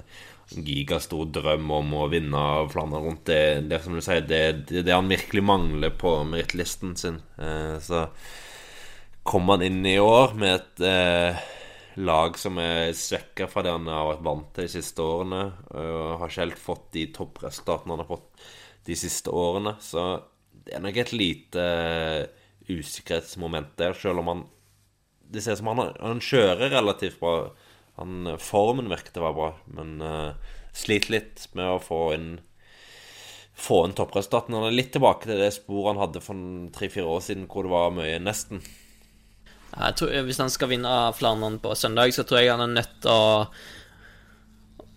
[0.51, 2.43] gigastor drøm om å vinne
[2.73, 3.25] Flandern rundt.
[3.29, 7.21] Det, det som du sier, det det, det han virkelig mangler på merittlisten sin.
[7.39, 8.07] Eh, så
[9.27, 11.41] kom han inn i år med et eh,
[12.01, 15.45] lag som er svekka fra det han har vært vant til de siste årene.
[15.71, 18.45] Og har ikke helt fått de toppresultatene han har fått
[18.89, 19.77] de siste årene.
[19.85, 20.05] Så
[20.65, 24.49] det er nok et lite eh, usikkerhetsmoment der, selv om han
[25.31, 27.53] Det ser ut som han, han kjører relativt bra.
[28.01, 32.31] Han, formen virket å være bra, men uh, sliter litt med å få inn
[33.61, 34.57] Få inn toppresultatene.
[34.57, 37.73] Han er litt tilbake til det sporet han hadde for tre-fire år siden, hvor det
[37.75, 38.63] var mye nesten.
[39.99, 43.13] Tror, hvis han skal vinne Flandern på søndag, så tror jeg han er nødt til
[43.13, 43.45] å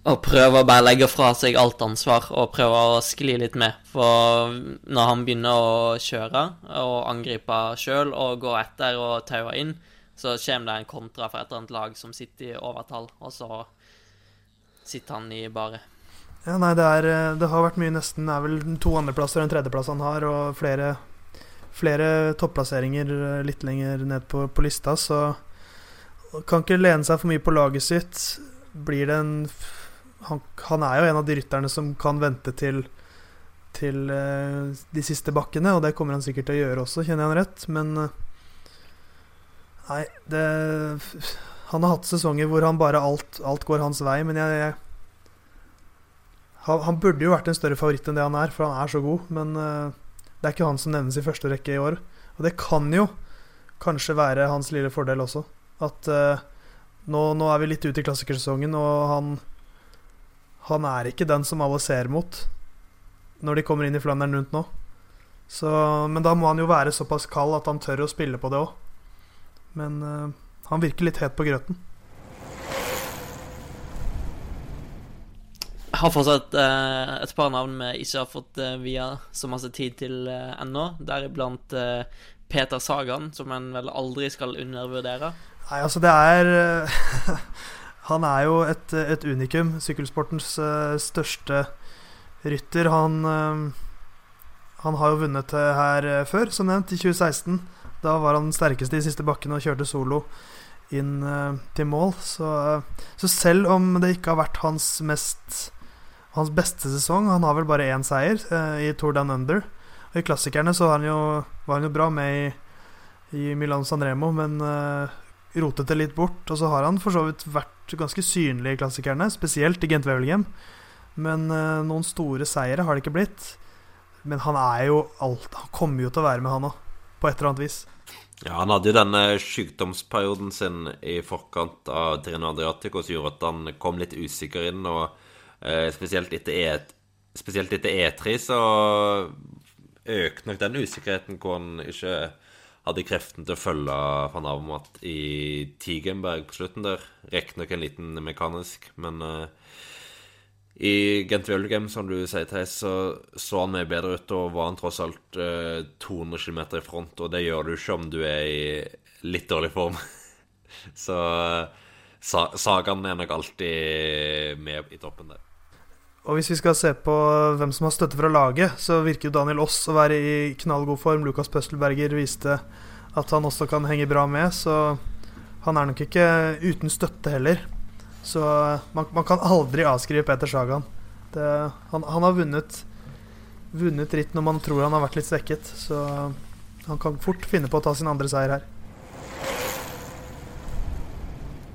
[0.04, 3.78] å prøve å bare legge fra seg alt ansvar og prøve å skli litt med.
[3.88, 4.52] For
[4.84, 6.44] når han begynner å kjøre
[6.82, 9.78] og angripe sjøl og gå etter og taue inn,
[10.16, 13.34] så kommer det en kontra fra et eller annet lag som sitter i overtall, og
[13.34, 13.66] så
[14.84, 15.80] sitter han i bare.
[16.44, 18.28] Ja, nei, det, er, eh, det har vært mye nesten.
[18.28, 20.96] Det er vel to andreplasser og en tredjeplass han har, og flere,
[21.74, 22.08] flere
[22.40, 25.22] topplasseringer eh, litt lenger ned på, på lista, så
[26.50, 28.26] kan ikke lene seg for mye på laget sitt.
[28.74, 29.34] Blir det en
[30.24, 30.40] han,
[30.70, 32.86] han er jo en av de rytterne som kan vente til
[33.74, 37.26] til eh, de siste bakkene, og det kommer han sikkert til å gjøre også, kjenner
[37.26, 37.96] jeg han rett, men
[39.90, 40.44] Nei, det
[41.74, 44.74] Han har hatt sesonger hvor han bare alt, alt går hans vei, men jeg, jeg
[46.64, 49.02] han, burde jo vært en større favoritt enn det han er, for han er så
[49.04, 49.26] god.
[49.34, 49.96] Men eh,
[50.40, 51.98] det er ikke han som nevnes i første rekke i år.
[52.38, 53.10] Og det kan jo
[53.84, 55.44] kanskje være hans lille fordel også.
[55.84, 56.40] At uh,
[57.12, 59.34] nå, nå er vi litt ute i klassikersesongen, og han
[60.70, 62.46] Han er ikke den som alle ser mot
[63.44, 64.62] når de kommer inn i Flandern rundt nå.
[65.52, 65.68] Så,
[66.08, 68.62] men da må han jo være såpass kald at han tør å spille på det
[68.64, 68.72] òg.
[69.80, 70.30] Men eh,
[70.70, 71.80] han virker litt het på grøten.
[75.94, 79.70] Jeg har fortsatt eh, et par navn vi ikke har fått eh, via så masse
[79.76, 80.96] tid til eh, ennå.
[81.00, 82.02] Deriblant eh,
[82.52, 85.32] Peter Sagan, som en vel aldri skal undervurdere.
[85.70, 86.98] Nei, altså det er eh,
[88.10, 89.78] Han er jo et, et unikum.
[89.80, 91.62] Sykkelsportens eh, største
[92.44, 92.90] rytter.
[92.92, 93.22] Han,
[94.84, 97.62] han har jo vunnet her før, som nevnt, i 2016.
[98.04, 100.24] Da var han den sterkeste i siste bakken og kjørte solo
[100.94, 102.14] inn uh, til mål.
[102.22, 105.70] Så, uh, så selv om det ikke har vært hans mest
[106.34, 109.60] Hans beste sesong Han har vel bare én seier uh, i Tour Down Under.
[110.12, 111.18] Og I klassikerne så var han jo,
[111.68, 112.48] var han jo bra med i,
[113.38, 114.58] i Milan Sanremo, men
[115.58, 116.42] rotet det litt bort.
[116.50, 120.10] Og så har han for så vidt vært ganske synlig i klassikerne, spesielt i Gent
[120.10, 120.46] Wevelgem.
[121.22, 123.48] Men noen store seire har det ikke blitt.
[124.22, 126.83] Men han er jo alt Han kommer jo til å være med, han òg.
[127.24, 127.78] På et eller annet vis.
[128.44, 133.46] Ja, han hadde jo denne sykdomsperioden sin i forkant av Trino Adriatico som gjorde at
[133.48, 135.06] han kom litt usikker inn, og
[135.64, 136.74] eh, spesielt etter E
[137.34, 138.58] Spesielt etter E3 så
[140.06, 142.12] økte nok den usikkerheten hvor han ikke
[142.84, 143.96] hadde kreften til å følge
[144.36, 147.02] van Avermat i Tigenberg på slutten der.
[147.32, 149.63] Riktignok en liten mekanisk, men eh,
[150.76, 152.94] I Gent Wevelgem, som du sier Theis, så
[153.38, 157.22] så han mye bedre ut, og var han tross alt eh, 200 km i front,
[157.22, 158.64] og det gjør du ikke om du er i
[159.30, 160.00] litt dårlig form.
[161.06, 161.18] så
[162.24, 165.42] sa Sagan er nok alltid med i toppen der.
[166.24, 167.14] Og hvis vi skal se på
[167.60, 171.02] hvem som har støtte fra laget, så virker jo Daniel Aas å være i knallgod
[171.02, 171.26] form.
[171.28, 172.62] Lukas Pøstelberger viste
[173.14, 174.96] at han også kan henge bra med, så
[175.68, 176.26] han er nok ikke
[176.64, 177.60] uten støtte heller.
[178.24, 178.42] Så
[178.96, 180.86] man, man kan aldri avskrive Peter Sagan.
[181.34, 182.86] Det, han, han, har vunnet,
[183.72, 185.98] vunnet ritt når man tror han har vært litt svekket, så
[186.86, 188.70] han kan fort finne på å ta sin andre seier her.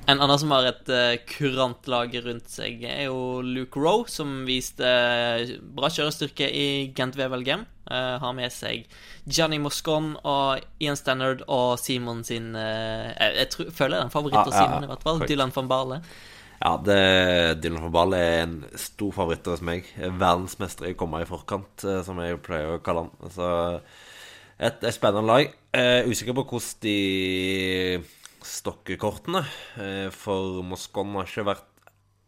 [0.09, 4.41] En annen som har et uh, kurant lag rundt seg, er jo Luke Rowe, som
[4.47, 7.67] viste uh, bra kjørestyrke i Gent Wevelgem.
[7.89, 8.89] Uh, har med seg
[9.29, 14.07] Gianni Moscon og Ian Stannard og Simon sin uh, Jeg, jeg tror, føler det er
[14.07, 15.21] en favoritt av Simon, i hvert fall.
[15.29, 16.01] Dylan van Barle.
[16.59, 16.99] Ja, det,
[17.63, 19.87] Dylan van Ball er en stor favoritt hos meg.
[19.95, 23.31] Verdensmester i å komme i forkant, som jeg pleier å kalle han.
[23.31, 23.49] Så
[24.59, 25.53] et, et spennende lag.
[26.11, 26.97] usikker på hvordan de
[28.45, 29.43] stokkekortene.
[29.79, 31.65] Eh, for Moscon har ikke vært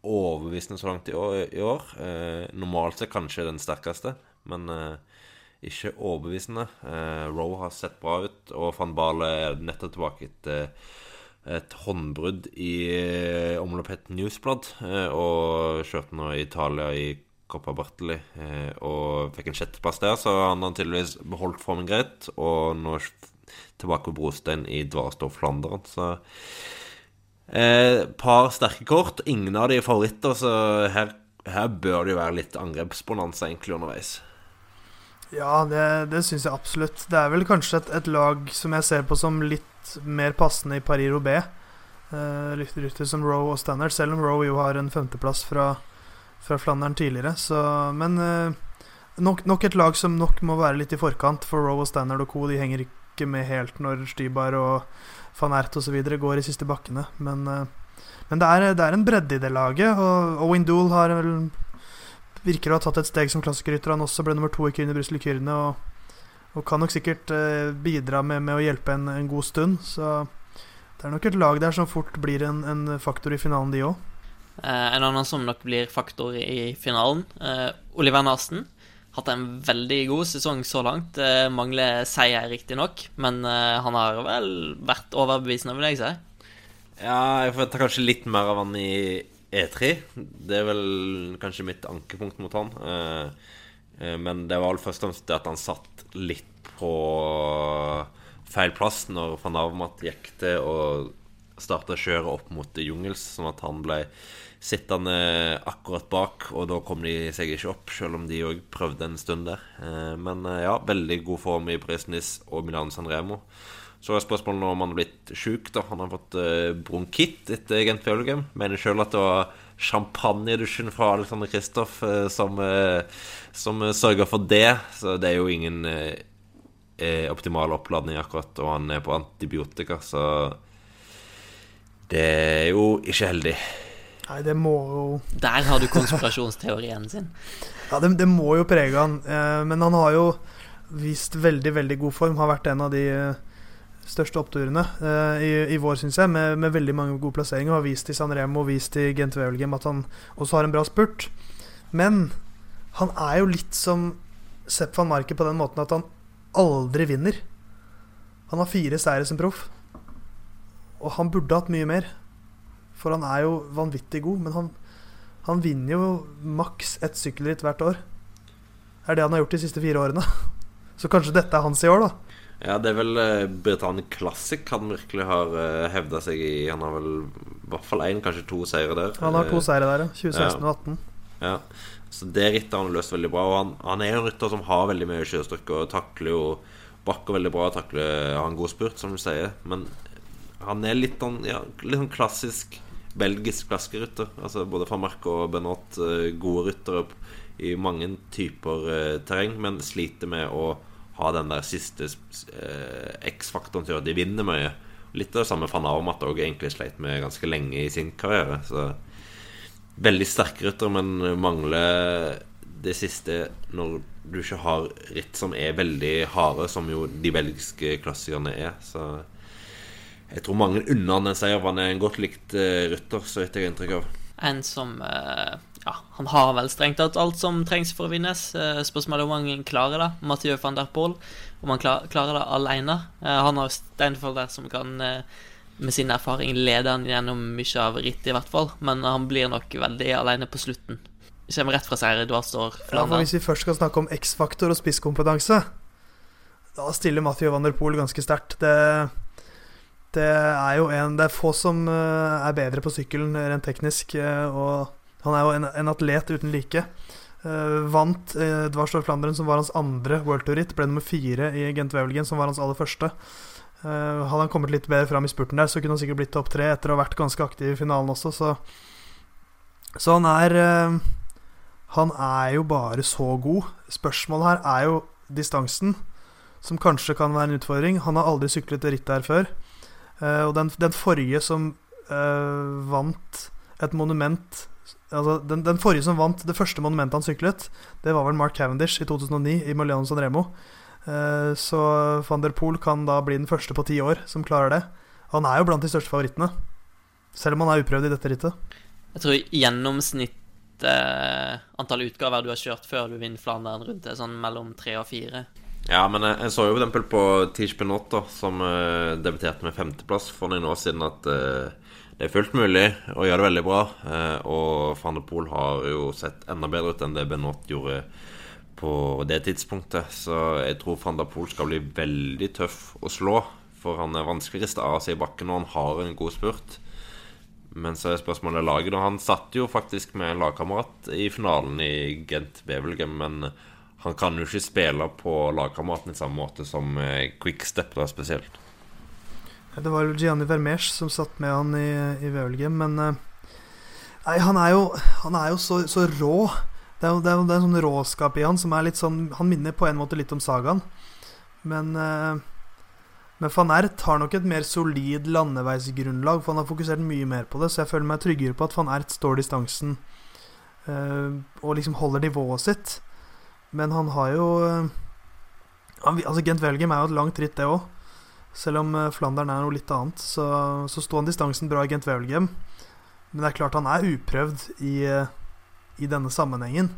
[0.02, 1.86] overbevisende så langt i år.
[1.98, 4.14] Eh, normalt sett kanskje den sterkeste,
[4.50, 4.96] men eh,
[5.62, 6.66] ikke overbevisende.
[7.30, 10.72] Roe har sett bra ut, og van Bale er nettopp tilbake etter
[11.46, 12.74] et håndbrudd i
[13.58, 14.68] omloppet Newsblad,
[15.10, 17.06] og kjørte nå i Italia i
[17.50, 18.14] Coppa Bartoli
[18.86, 22.30] og fikk en sjetteplass der, så han har tydeligvis beholdt formen greit.
[22.38, 22.94] Og nå
[23.80, 25.82] tilbake på brostein i Dvarstov Flandern.
[25.88, 26.14] Så
[27.48, 29.22] eh, par sterke kort.
[29.26, 30.52] Ingen av de er favoritter, så
[30.94, 31.14] her,
[31.48, 34.16] her bør det jo være litt angrepsbonanza egentlig underveis.
[35.32, 37.06] Ja, det, det syns jeg absolutt.
[37.08, 40.76] Det er vel kanskje et, et, lag som jeg ser på som litt mer passende
[40.76, 41.48] i Paris-Roubais.
[42.12, 45.70] Uh, Rytter som Roe og Stannard, selv om Roe jo har en femteplass fra,
[46.44, 47.32] fra Flandern tidligere.
[47.40, 47.56] Så,
[47.96, 48.52] men uh,
[49.16, 52.20] nok, nok, et lag som nok må være litt i forkant, for Roe og Stannard
[52.20, 52.44] og co.
[52.50, 54.84] De henger ikke med helt når Stybar og
[55.40, 55.96] van Ert osv.
[55.96, 57.06] går i siste bakkene.
[57.24, 59.96] Men, uh, men det, er, det, er, en bredde i det laget.
[59.96, 61.34] Og Owen har vel
[62.46, 63.94] virker å ha tatt et steg som klassikerrytter.
[63.94, 65.56] Han også ble nummer to i Kyrne Brussel Kyrne.
[65.56, 66.14] Og,
[66.54, 69.80] og, kan nok sikkert eh, bidra med, med, å hjelpe en, en, god stund.
[69.86, 70.24] Så
[70.98, 73.86] det er nok et lag der som fort blir en, en faktor i finalen, de
[73.88, 73.96] òg.
[74.62, 78.66] Eh, en annen som nok blir faktor i finalen, eh, Oliver Nasen
[79.16, 81.18] hatt en veldig god sesong så langt.
[81.20, 84.52] Eh, mangler seier, riktignok, men eh, han har vel
[84.88, 86.12] vært overbevisende, vil jeg si.
[87.02, 89.20] Ja, jeg får ta kanskje litt mer av han i
[89.52, 89.92] E3.
[90.16, 92.72] Det er vel kanskje mitt ankepunkt mot han.
[92.80, 93.50] Eh,
[94.00, 96.92] eh, men det var vel først og fremst det at han satt litt på
[98.52, 100.78] feil plass når van Avmat gikk til å
[101.60, 104.02] starte kjøret opp mot Jungels, sånn at han ble
[104.62, 105.14] sittende
[105.68, 109.20] akkurat bak, og da kom de seg ikke opp, selv om de òg prøvde en
[109.20, 109.62] stund der.
[109.84, 113.42] Eh, men ja, veldig god form i Brisnis og Milan Sanremo.
[113.42, 113.80] Remo.
[114.02, 115.70] Så er spørsmålet om han har blitt sjuk.
[115.88, 118.48] Han har fått eh, bronkitt etter Gent Fjølgem.
[118.58, 122.60] Mener sjøl at det var champagnedusjen fra Alexander Kristoff som,
[123.56, 124.76] som sørga for det.
[124.94, 125.80] Så det er jo ingen
[127.32, 130.22] optimal oppladning akkurat, og han er på antibiotika, så
[132.12, 133.54] det er jo ikke heldig.
[134.28, 135.04] Nei, det må jo
[135.40, 137.30] Der har du konspirasjonsteorien sin.
[137.90, 139.18] ja, det, det, må jo prege han.
[139.24, 140.26] Eh, men han har jo
[140.92, 142.36] vist veldig, veldig god form.
[142.40, 143.40] Har vært en av de eh,
[144.08, 147.76] største oppturene eh, i, i, vår, syns jeg, med, med, veldig mange gode plasseringer.
[147.76, 150.04] Har vist i San Remo og vist i Gent Wevelgem at han
[150.36, 151.28] også har en bra spurt.
[151.94, 152.30] Men
[152.98, 154.12] han er jo litt som
[154.70, 156.04] Sepp van Marke på den måten at han
[156.56, 157.36] aldri vinner.
[158.52, 159.66] Han har fire seire som proff.
[161.02, 162.06] Og han burde hatt mye mer.
[162.94, 164.68] For han er jo vanvittig god, men han,
[165.48, 166.10] han vinner jo
[166.60, 167.98] maks ett sykkelritt hvert år.
[169.08, 170.22] Er det han har gjort de siste fire årene.
[171.00, 172.31] Så kanskje dette er hans i år, da.
[172.62, 176.52] Ja, det er vel uh, Britannia Classic han virkelig har eh, hevda seg i.
[176.70, 179.16] Han har vel i hvert fall én, kanskje to seire der.
[179.24, 180.12] Han har to uh, seire der, ja.
[180.20, 181.00] 2016 og 2018.
[181.42, 181.56] Ja.
[182.12, 183.48] Så det rittet har han løst veldig bra.
[183.48, 186.44] Og han, han er en rytter som har veldig mye kjørestyrke og takler jo
[187.06, 187.66] bakker veldig bra.
[187.74, 189.50] Takler, har en god spurt, som du sier.
[189.66, 189.88] Men
[190.62, 192.78] han er litt sånn, ja, litt sånn klassisk
[193.18, 194.30] belgisk klaskerytter.
[194.42, 197.04] Altså både van Mark og Benot, eh, gode ryttere
[197.62, 200.76] i mange typer eh, terreng, men sliter med å
[201.18, 204.70] ha den der siste eh, X-faktoren til at de vinner mye.
[205.18, 208.62] Litt av det samme van Armat òg egentlig sleit med ganske lenge i sin karriere.
[208.64, 208.90] Så
[210.02, 212.40] veldig sterke ryttere, men mangler
[212.82, 213.44] det siste
[213.76, 214.00] når
[214.32, 218.74] du ikke har ritt som er veldig harde, som jo de belgiske klassikerne er.
[218.82, 219.04] Så
[220.32, 221.60] jeg tror mange unner han en seier.
[221.62, 224.08] Han er en godt likt uh, rytter, så vidt jeg har inntrykk av.
[224.48, 228.42] En som uh, ja, han har vel strengt tatt alt som trengs for å vinnes.
[228.54, 230.10] Eh, spørsmålet er om han klarer det.
[230.30, 231.16] Mathieu van der Poel,
[231.62, 232.98] om han klar, klarer det alene.
[233.22, 235.40] Eh, han har Steinfold der som kan eh,
[235.82, 238.70] med sin erfaring lede han gjennom mye av rittet, i hvert fall.
[238.78, 241.02] Men han blir nok veldig alene på slutten.
[241.52, 244.78] Kommer rett fra seier, Eduard står ja, Hvis vi først skal snakke om X-faktor og
[244.78, 245.58] spisskompetanse,
[246.78, 248.54] da stiller Mathieu van der Poel ganske sterkt.
[248.62, 248.70] Det,
[250.14, 254.14] det, er jo en Det er få som er bedre på sykkelen rent teknisk.
[254.22, 256.84] og han er jo en, en atlet uten like.
[257.42, 260.74] Uh, vant uh, Dvarstor Flandern, som var hans andre World Tour-ritt.
[260.78, 263.10] Ble nummer fire i Gent Wevelgen, som var hans aller første.
[263.82, 266.34] Uh, hadde han kommet litt bedre fram i spurten der, så kunne han sikkert blitt
[266.34, 268.54] topp tre etter å ha vært ganske aktiv i finalen også, så
[269.98, 270.98] Så han er uh,
[271.98, 273.66] Han er jo bare så god.
[273.90, 275.96] Spørsmålet her er jo distansen,
[276.62, 277.98] som kanskje kan være en utfordring.
[278.00, 279.46] Han har aldri syklet det rittet her før.
[280.46, 281.74] og den, den forrige som
[282.08, 283.50] vant
[283.82, 284.68] et monument
[285.12, 287.68] altså, den, den, forrige som vant det første monumentet han syklet,
[288.04, 290.48] det var vel Mark Cavendish i 2009 i Moliano San Remo.
[291.06, 291.78] Uh, så
[292.28, 294.82] van der Poel kan da bli den første på ti år som klarer det.
[295.32, 296.50] Han er jo blant de største favorittene,
[297.34, 298.78] selv om han er uprøvd i dette rittet.
[299.12, 304.16] Jeg tror gjennomsnitt uh, antall utgaver du har kjørt før du vinner Flandern rundt det,
[304.18, 305.46] sånn mellom tre og fire.
[305.90, 307.08] Ja, men jeg, jeg så jo f.eks.
[307.10, 307.22] på
[307.56, 312.36] Tish Benot, som uh, debuterte med femteplass for noen år siden, at uh, det er
[312.36, 312.84] fullt mulig
[313.18, 313.78] å gjøre det veldig bra.
[314.06, 317.96] Eh, og van de Poel har jo sett enda bedre ut enn det Benot gjorde
[318.78, 318.92] på
[319.26, 320.14] det tidspunktet.
[320.14, 323.40] Så jeg tror van der Poel skal bli veldig tøff å slå.
[323.82, 326.78] For han er vanskeligste av seg i bakken når han har en god spurt.
[327.74, 328.94] Men så er spørsmålet laget.
[328.94, 333.48] Og han satt jo faktisk med en lagkamerat i finalen i Gent Bevelgem, men
[334.06, 336.94] han kan jo ikke spille på lagkameraten i samme måte som
[337.42, 338.61] Quickstep, da spesielt.
[339.74, 341.88] Det var Gianni Vermeers som satt med han i,
[342.20, 343.14] i Wevelgem, men uh,
[344.22, 344.82] Nei, han er jo,
[345.24, 346.46] han er jo så, så, rå.
[347.00, 349.24] Det er det, er det er en sånn råskap i han som er litt sånn
[349.34, 350.82] Han minner på en måte litt om sagaen.
[351.66, 352.36] Men uh,
[353.42, 357.48] men van Ert har nok et mer solid landeveisgrunnlag, for han har fokusert mye mer
[357.50, 359.96] på det, så jeg føler meg tryggere på at van Ert står distansen
[360.86, 363.00] uh, og liksom holder nivået sitt.
[363.74, 364.46] Men han har jo
[366.02, 367.82] Altså Gent Welgem er jo et langt ritt, det òg.
[368.52, 370.44] Selv om eh, Flandern er noe litt annet, så,
[370.90, 372.50] så sto han distansen bra i Gent Wevelgem.
[373.32, 375.32] Men det er klart han er uprøvd i, eh,
[376.04, 376.92] i denne sammenhengen.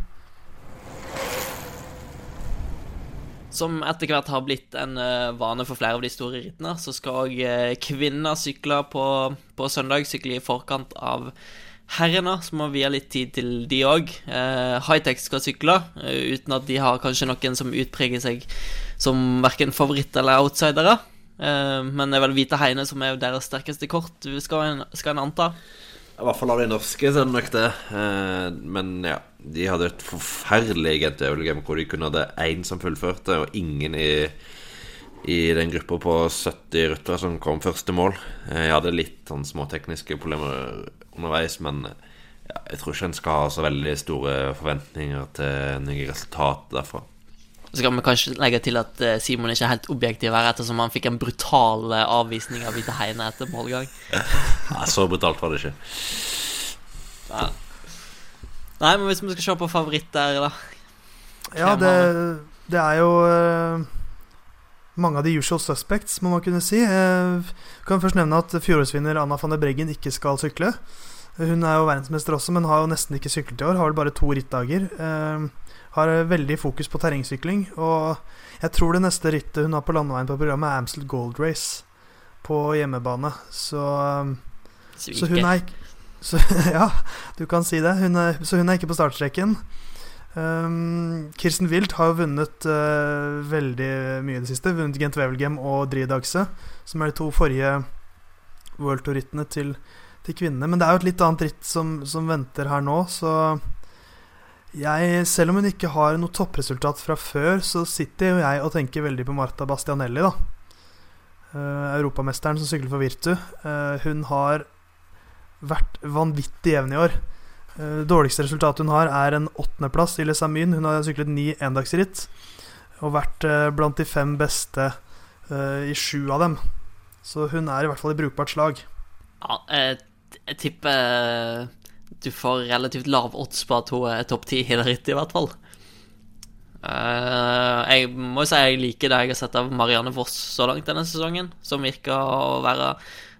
[3.54, 6.90] Som etter hvert har blitt en uh, vane for flere av de store rittene, så
[6.90, 7.36] skal òg
[7.78, 9.04] kvinner sykle på,
[9.54, 10.08] på, søndag.
[10.10, 11.28] Sykle i forkant av
[12.00, 14.10] herrene, så må vi ha litt tid til de òg.
[14.26, 18.42] Eh, Hightech skal sykle, uten at de har kanskje noen som utpreger seg
[18.98, 20.98] som verken favoritt eller outsidere.
[21.38, 25.16] Eh, men det er vel Hvite Heine som er deres sterkeste kort, skal en, skal
[25.16, 25.52] en anta.
[26.14, 27.68] I hvert fall av de norske, så er det nok det.
[27.98, 32.82] Eh, men ja, de hadde et forferdelig gent game hvor de kun hadde én som
[32.82, 34.28] fullførte, og ingen i,
[35.26, 38.14] i den gruppa på 70 ryttere som kom første mål.
[38.52, 40.84] Eh, jeg hadde litt sånn småtekniske problemer
[41.16, 46.06] underveis, men ja, jeg tror ikke en skal ha så veldig store forventninger til nye
[46.12, 47.02] resultat derfra.
[47.74, 50.78] Så kan vi kanskje legge til at eh, Simon ikke er helt objektiv her, ettersom
[50.82, 53.88] han fikk en brutal eh, avvisning av Vite Heine etter målgang.
[54.74, 55.74] Ja, så brutalt var det ikke.
[57.28, 57.48] Ja.
[58.80, 60.52] Nei, men hvis vi skal se på favoritter, da
[61.54, 61.92] Ja, det,
[62.72, 63.84] det, er jo uh,
[64.96, 66.80] mange av de usual suspects, må man kunne si.
[66.80, 67.44] Jeg
[67.86, 70.72] kan først nevne at fjorårsvinner Anna van der Breggen ikke skal sykle.
[71.36, 73.78] Hun er jo verdensmester også, men har jo nesten ikke syklet i år.
[73.78, 74.86] Har vel bare to rittdager.
[75.94, 77.68] Har veldig fokus på terrengsykling.
[77.78, 78.16] Og
[78.62, 81.84] jeg tror det neste rittet hun har på landeveien på programmet, er Amstel Gold Race
[82.44, 83.30] på hjemmebane.
[83.54, 84.36] Så, um,
[84.98, 85.64] så hun er
[86.24, 86.40] så,
[86.72, 86.90] Ja,
[87.38, 87.94] du kan si det.
[88.00, 89.56] Hun er, så hun er ikke på startstreken.
[90.34, 93.90] Um, Kirsten Wild har jo vunnet uh, veldig
[94.26, 94.72] mye i det siste.
[94.74, 96.48] Vunnet Gent Wevelgem og Dridagse,
[96.84, 97.76] som er de to forrige
[98.82, 99.76] World Tour-rittene til,
[100.26, 100.66] til, kvinnene.
[100.66, 103.30] Men det er jo et litt annet ritt som, som venter her nå, så
[104.74, 108.72] jeg, selv om hun ikke har noe toppresultat fra før, så sitter jo jeg og
[108.74, 110.32] tenker veldig på Marta Bastianelli, da.
[111.54, 113.30] Uh, europamesteren som sykler for Virtu.
[113.62, 114.64] Uh, hun har
[115.62, 117.14] vært vanvittig jevn i år.
[117.78, 120.74] Uh, dårligste resultatet hun har, er en åttendeplass i Les Amin.
[120.74, 122.26] Hun har syklet ni endagsritt
[123.04, 123.44] og vært
[123.76, 124.86] blant de fem beste
[125.50, 126.54] i sju av dem.
[127.26, 128.78] Så hun er i hvert fall i brukbart slag.
[129.42, 129.98] Ja, jeg,
[130.62, 131.66] tipper
[132.24, 135.18] du får relativt lav odds på at hun er topp ti i det rittet, i
[135.18, 135.50] hvert fall.
[136.84, 140.66] Uh, jeg må jo si jeg liker det jeg har sett av Marianne Voss så
[140.68, 142.90] langt denne sesongen, som virker å være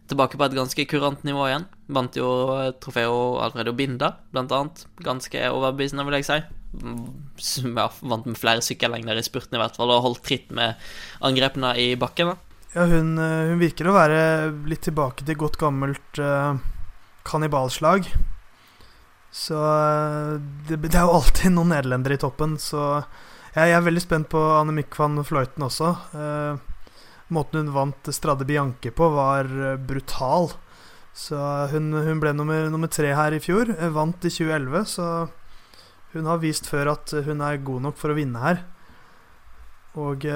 [0.08, 1.66] tilbake på et ganske kurant nivå igjen.
[1.96, 2.28] Vant jo
[2.80, 4.84] trofeo Alfredo Binda, blant annet.
[5.04, 6.40] Ganske overbevisende, vil jeg si.
[7.40, 10.76] Som ja, vant med flere sykkellengder i spurten, i hvert fall, og holdt tritt med
[11.24, 12.34] angrepene i bakken.
[12.34, 12.54] da.
[12.74, 14.20] Ja, hun, eh, hun virker å være
[14.66, 16.58] litt tilbake til godt gammelt uh,
[17.24, 18.08] kannibalslag.
[19.34, 20.34] Så eh,
[20.68, 22.84] det, det, er jo alltid noen nederlendere i toppen, så
[23.54, 25.90] jeg, jeg er veldig spent på Anne van Fløyten også.
[26.14, 26.92] Eh,
[27.34, 29.50] måten hun vant Strade Bianche på, var
[29.82, 30.52] brutal.
[31.14, 31.38] Så
[31.70, 33.70] hun, hun ble nummer, nummer, tre her i fjor.
[33.94, 35.08] Vant i 2011, så
[36.14, 38.62] hun har vist før at hun er god nok for å vinne her.
[39.98, 40.26] Og,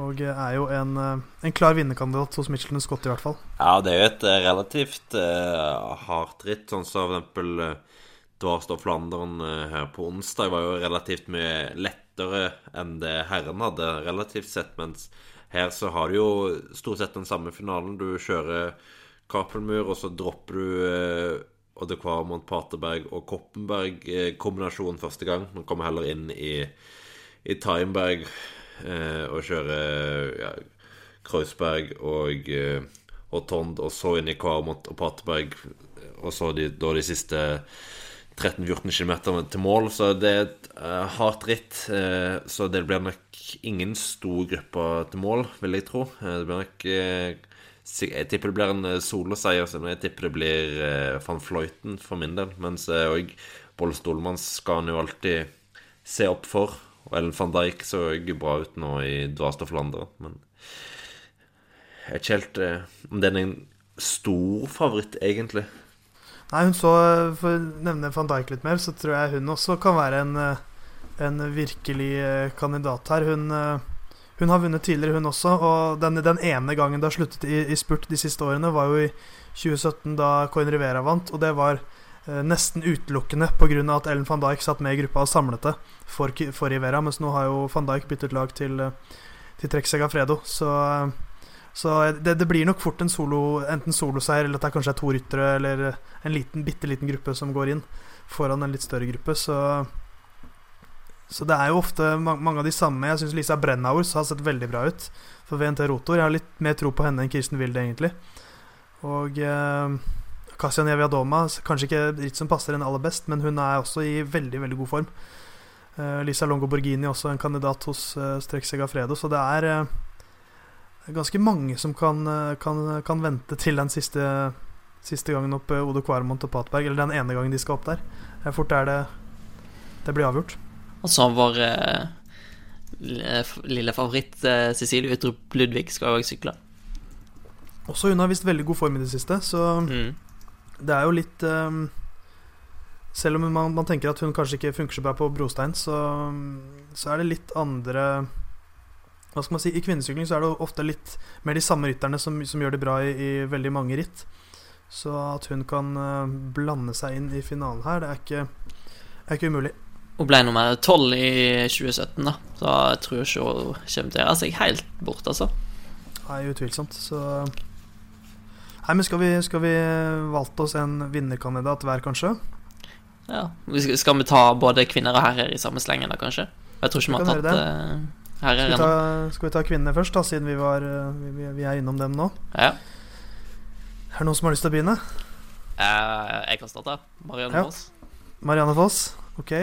[0.00, 3.36] og er jo en, en klar vinnerkandidat hos Michelin Scott, i hvert fall.
[3.58, 8.00] Ja, det er jo et relativt uh, hardt ritt, sånn som for eksempel uh,
[8.42, 13.92] Dvarstad Flandern uh, her på onsdag var jo relativt mye lettere enn det herren hadde,
[14.08, 15.08] relativt sett, mens
[15.54, 16.28] her så har du jo
[16.74, 17.94] stort sett den samme finalen.
[17.98, 18.74] Du kjører
[19.30, 21.36] Kappelmur, og så dropper du eh,
[21.78, 25.46] Odde Kvarmont, Paterberg og Koppenberg-kombinasjonen første gang.
[25.54, 26.56] Man kommer heller inn i,
[27.46, 30.50] i Timeberg eh, og kjører ja,
[31.24, 32.84] Kreuzberg og, eh,
[33.34, 35.56] og Tond, og så inn i Kvarmont og Paterberg,
[36.20, 37.40] og så de, da de siste
[38.34, 39.14] 13-14 km
[39.50, 39.90] til mål.
[39.94, 41.76] Så det er et uh, hardt ritt.
[41.86, 46.06] Uh, så det blir nok ingen stor gruppe til mål, vil jeg tro.
[46.22, 46.88] Uh, det blir nok
[47.84, 50.78] jeg tipper det blir en eh, soloseier, så jeg tipper det blir
[51.26, 52.54] van Fløyten for min del.
[52.56, 53.34] Mens òg
[53.76, 55.52] Bolle Stolmann skal han jo alltid
[56.00, 56.78] se opp for.
[57.08, 60.38] Og Ellen van Dijk så jo bra ut nå i Dvarstad Flandern, men
[62.04, 63.56] jeg er ikke helt uh, om den er en
[64.00, 65.64] stor favoritt, egentlig.
[66.50, 66.90] Nei, hun så
[67.40, 70.34] For å nevne van Dijk litt mer, så tror jeg hun også kan være en,
[71.24, 72.10] en virkelig
[72.58, 73.28] kandidat her.
[73.30, 73.46] Hun
[74.38, 75.54] hun har vunnet tidligere, hun også.
[75.62, 78.90] Og den, den ene gangen det har sluttet i, i, spurt de siste årene, var
[78.90, 79.10] jo i
[79.54, 81.30] 2017, da Coin Rivera vant.
[81.30, 81.93] Og det var eh,
[82.26, 83.96] nesten utelukkende pga.
[83.96, 85.74] at Ellen van Dijk satt med i gruppa og samlet det
[86.06, 87.00] for, for Ivera.
[87.00, 88.90] Mens nå har jo van Dijk byttet lag til, eh,
[89.58, 91.12] til Trek Fredo Så,
[91.74, 95.00] så det, det, blir nok fort en solo, enten soloseier eller at det kanskje er
[95.00, 97.82] to ryttere eller en liten, bitte liten gruppe som går inn
[98.26, 99.34] foran en litt større gruppe.
[99.34, 99.84] Så
[101.28, 103.08] så det er jo ofte mange av de samme.
[103.08, 105.06] Jeg syns Lisa Brennhaus har sett veldig bra ut
[105.48, 106.20] for VNT Rotor.
[106.20, 108.12] Jeg har litt mer tro på henne enn Kirsten Wilde, egentlig.
[109.02, 109.96] Og eh,
[110.60, 114.16] Kasia Neviadoma, kanskje ikke ritt som passer henne aller best, men hun er også i
[114.22, 115.08] veldig, veldig god form.
[115.96, 119.92] Eh, Lisa Longo Borghini også en kandidat hos uh, Strek Segafredo, så det er eh,
[121.14, 124.52] ganske mange som kan, eh, kan, kan, vente til den siste,
[125.04, 127.86] siste gangen opp eh, Odo Kvarmont og Patberg, eller den ene gangen de skal opp
[127.88, 128.02] der.
[128.52, 128.98] Fort er det
[130.04, 130.56] det blir avgjort.
[131.04, 132.04] Og så vår eh,
[133.68, 136.54] lille favoritt eh, Cecilie Utrup Ludvig skal òg sykle.
[137.90, 140.12] Også hun har vist veldig god form i det siste, så mm.
[140.86, 141.84] Det er jo litt um,
[143.14, 145.96] Selv om man, man, tenker at hun kanskje ikke funker så bra på brostein, så,
[146.94, 148.06] så, er det litt andre
[149.34, 151.16] Hva skal man si I kvinnesykling så er det ofte litt
[151.46, 154.26] mer de samme rytterne som, som gjør det bra i, i, veldig mange ritt.
[154.92, 158.44] Så at hun kan uh, blande seg inn i finalen her, det er ikke,
[159.24, 159.72] er ikke umulig.
[160.14, 162.36] Hun ble nummer tolv i 2017, da.
[162.60, 165.48] Så jeg tror ikke hun kommer til å gjøre seg helt bort, altså.
[166.28, 166.94] Nei, utvilsomt.
[166.94, 167.18] Så
[168.84, 169.72] Nei, men skal vi, skal vi
[170.34, 172.34] valgte oss en vinnerkandidat hver, kanskje?
[173.30, 173.46] Ja.
[173.96, 176.50] Skal vi ta både kvinner og herrer i samme slengen, da, kanskje?
[176.82, 178.02] Jeg tror ikke vi har tatt uh,
[178.42, 178.88] herrer ennå.
[179.32, 182.12] Skal vi ta kvinnene først, da, siden vi, var, eh, vi, vi er innom dem
[182.18, 182.28] nå?
[182.52, 182.74] Ja.
[182.74, 184.98] Er det noen som har lyst til å begynne?
[185.80, 187.00] Uh, jeg kan starte.
[187.24, 187.64] Marianne ja.
[187.64, 187.88] Foss.
[188.44, 189.00] Marianne Foss,
[189.40, 189.56] ok.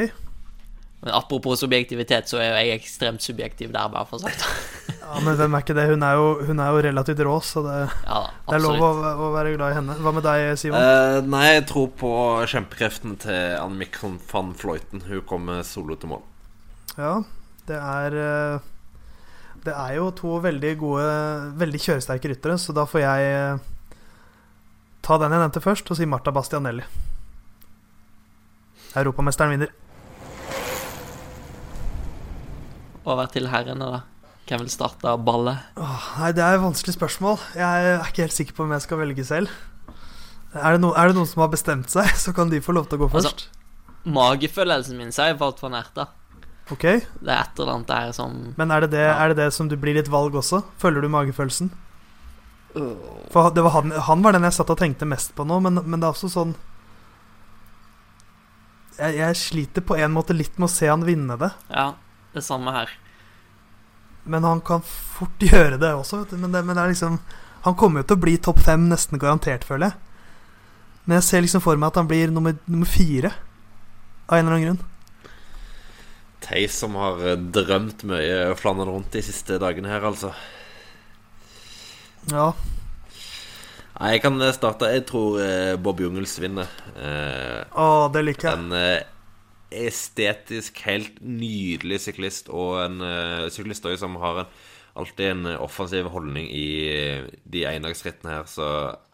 [1.01, 4.43] Men apropos subjektivitet, så er jo jeg ekstremt subjektiv der, bare for sagt.
[5.01, 5.87] ja, men hvem er ikke det?
[5.89, 8.91] Hun er jo, hun er jo relativt rå, så det, ja, det er lov å,
[9.09, 9.95] å, være glad i henne.
[9.97, 10.85] Hva med deg, Simon?
[10.85, 12.13] Uh, nei, jeg tror på
[12.53, 13.89] kjempekreften til Anne
[14.29, 15.01] van Fløyten.
[15.07, 16.21] Hun kommer solo til mål.
[16.99, 17.15] Ja,
[17.65, 18.69] det er uh,
[19.65, 21.11] Det er jo to veldig gode,
[21.65, 23.97] veldig kjøresterke ryttere, så da får jeg uh,
[25.01, 26.85] ta den jeg nevnte først, og si Marta Bastianelli.
[29.01, 29.79] Europamesteren vinner.
[33.05, 34.01] Over til herrene, da?
[34.49, 35.61] Hvem vil starte ballet?
[35.79, 37.37] Åh, nei, Det er et vanskelig spørsmål.
[37.55, 39.51] Jeg er ikke helt sikker på om jeg skal velge selv.
[40.53, 42.89] Er det, no, er det noen som har bestemt seg, så kan de få lov
[42.89, 43.45] til å gå altså, først.
[43.47, 46.09] Altså, magefølelsen min sier valgt for nært, da.
[46.71, 49.15] Ok Det er et eller annet der som Men er det det, ja.
[49.19, 50.61] er det det som du blir litt valg også?
[50.79, 51.71] Følger du magefølelsen?
[53.33, 55.81] For det var han, han, var den jeg satt og tenkte mest på nå, men,
[55.83, 56.53] men det er også sånn
[58.95, 61.49] jeg, jeg, sliter på en måte litt med å se han vinne det.
[61.73, 61.89] Ja
[62.33, 62.91] det samme her.
[64.23, 66.41] Men han kan fort gjøre det også, vet du.
[66.43, 67.19] Men det, men det er liksom
[67.65, 69.97] Han kommer jo til å bli topp fem nesten garantert, føler jeg.
[71.05, 73.29] Men jeg ser liksom for meg at han blir nummer, nummer fire.
[74.29, 74.87] Av en eller annen grunn.
[76.41, 80.31] Theis som har eh, drømt mye og flannet rundt de siste dagene her, altså.
[82.31, 82.47] Ja.
[83.99, 84.89] Nei, jeg kan eh, starte.
[84.93, 86.69] Jeg tror eh, Bob Jungels vinner.
[86.97, 88.57] Eh, Å, det liker jeg.
[88.57, 89.03] en eh,
[89.71, 94.53] estetisk helt nydelig syklist, og en uh, syklist også som har en,
[94.99, 98.47] alltid en offensiv holdning i eh, de endagsrittene her.
[98.51, 98.65] Så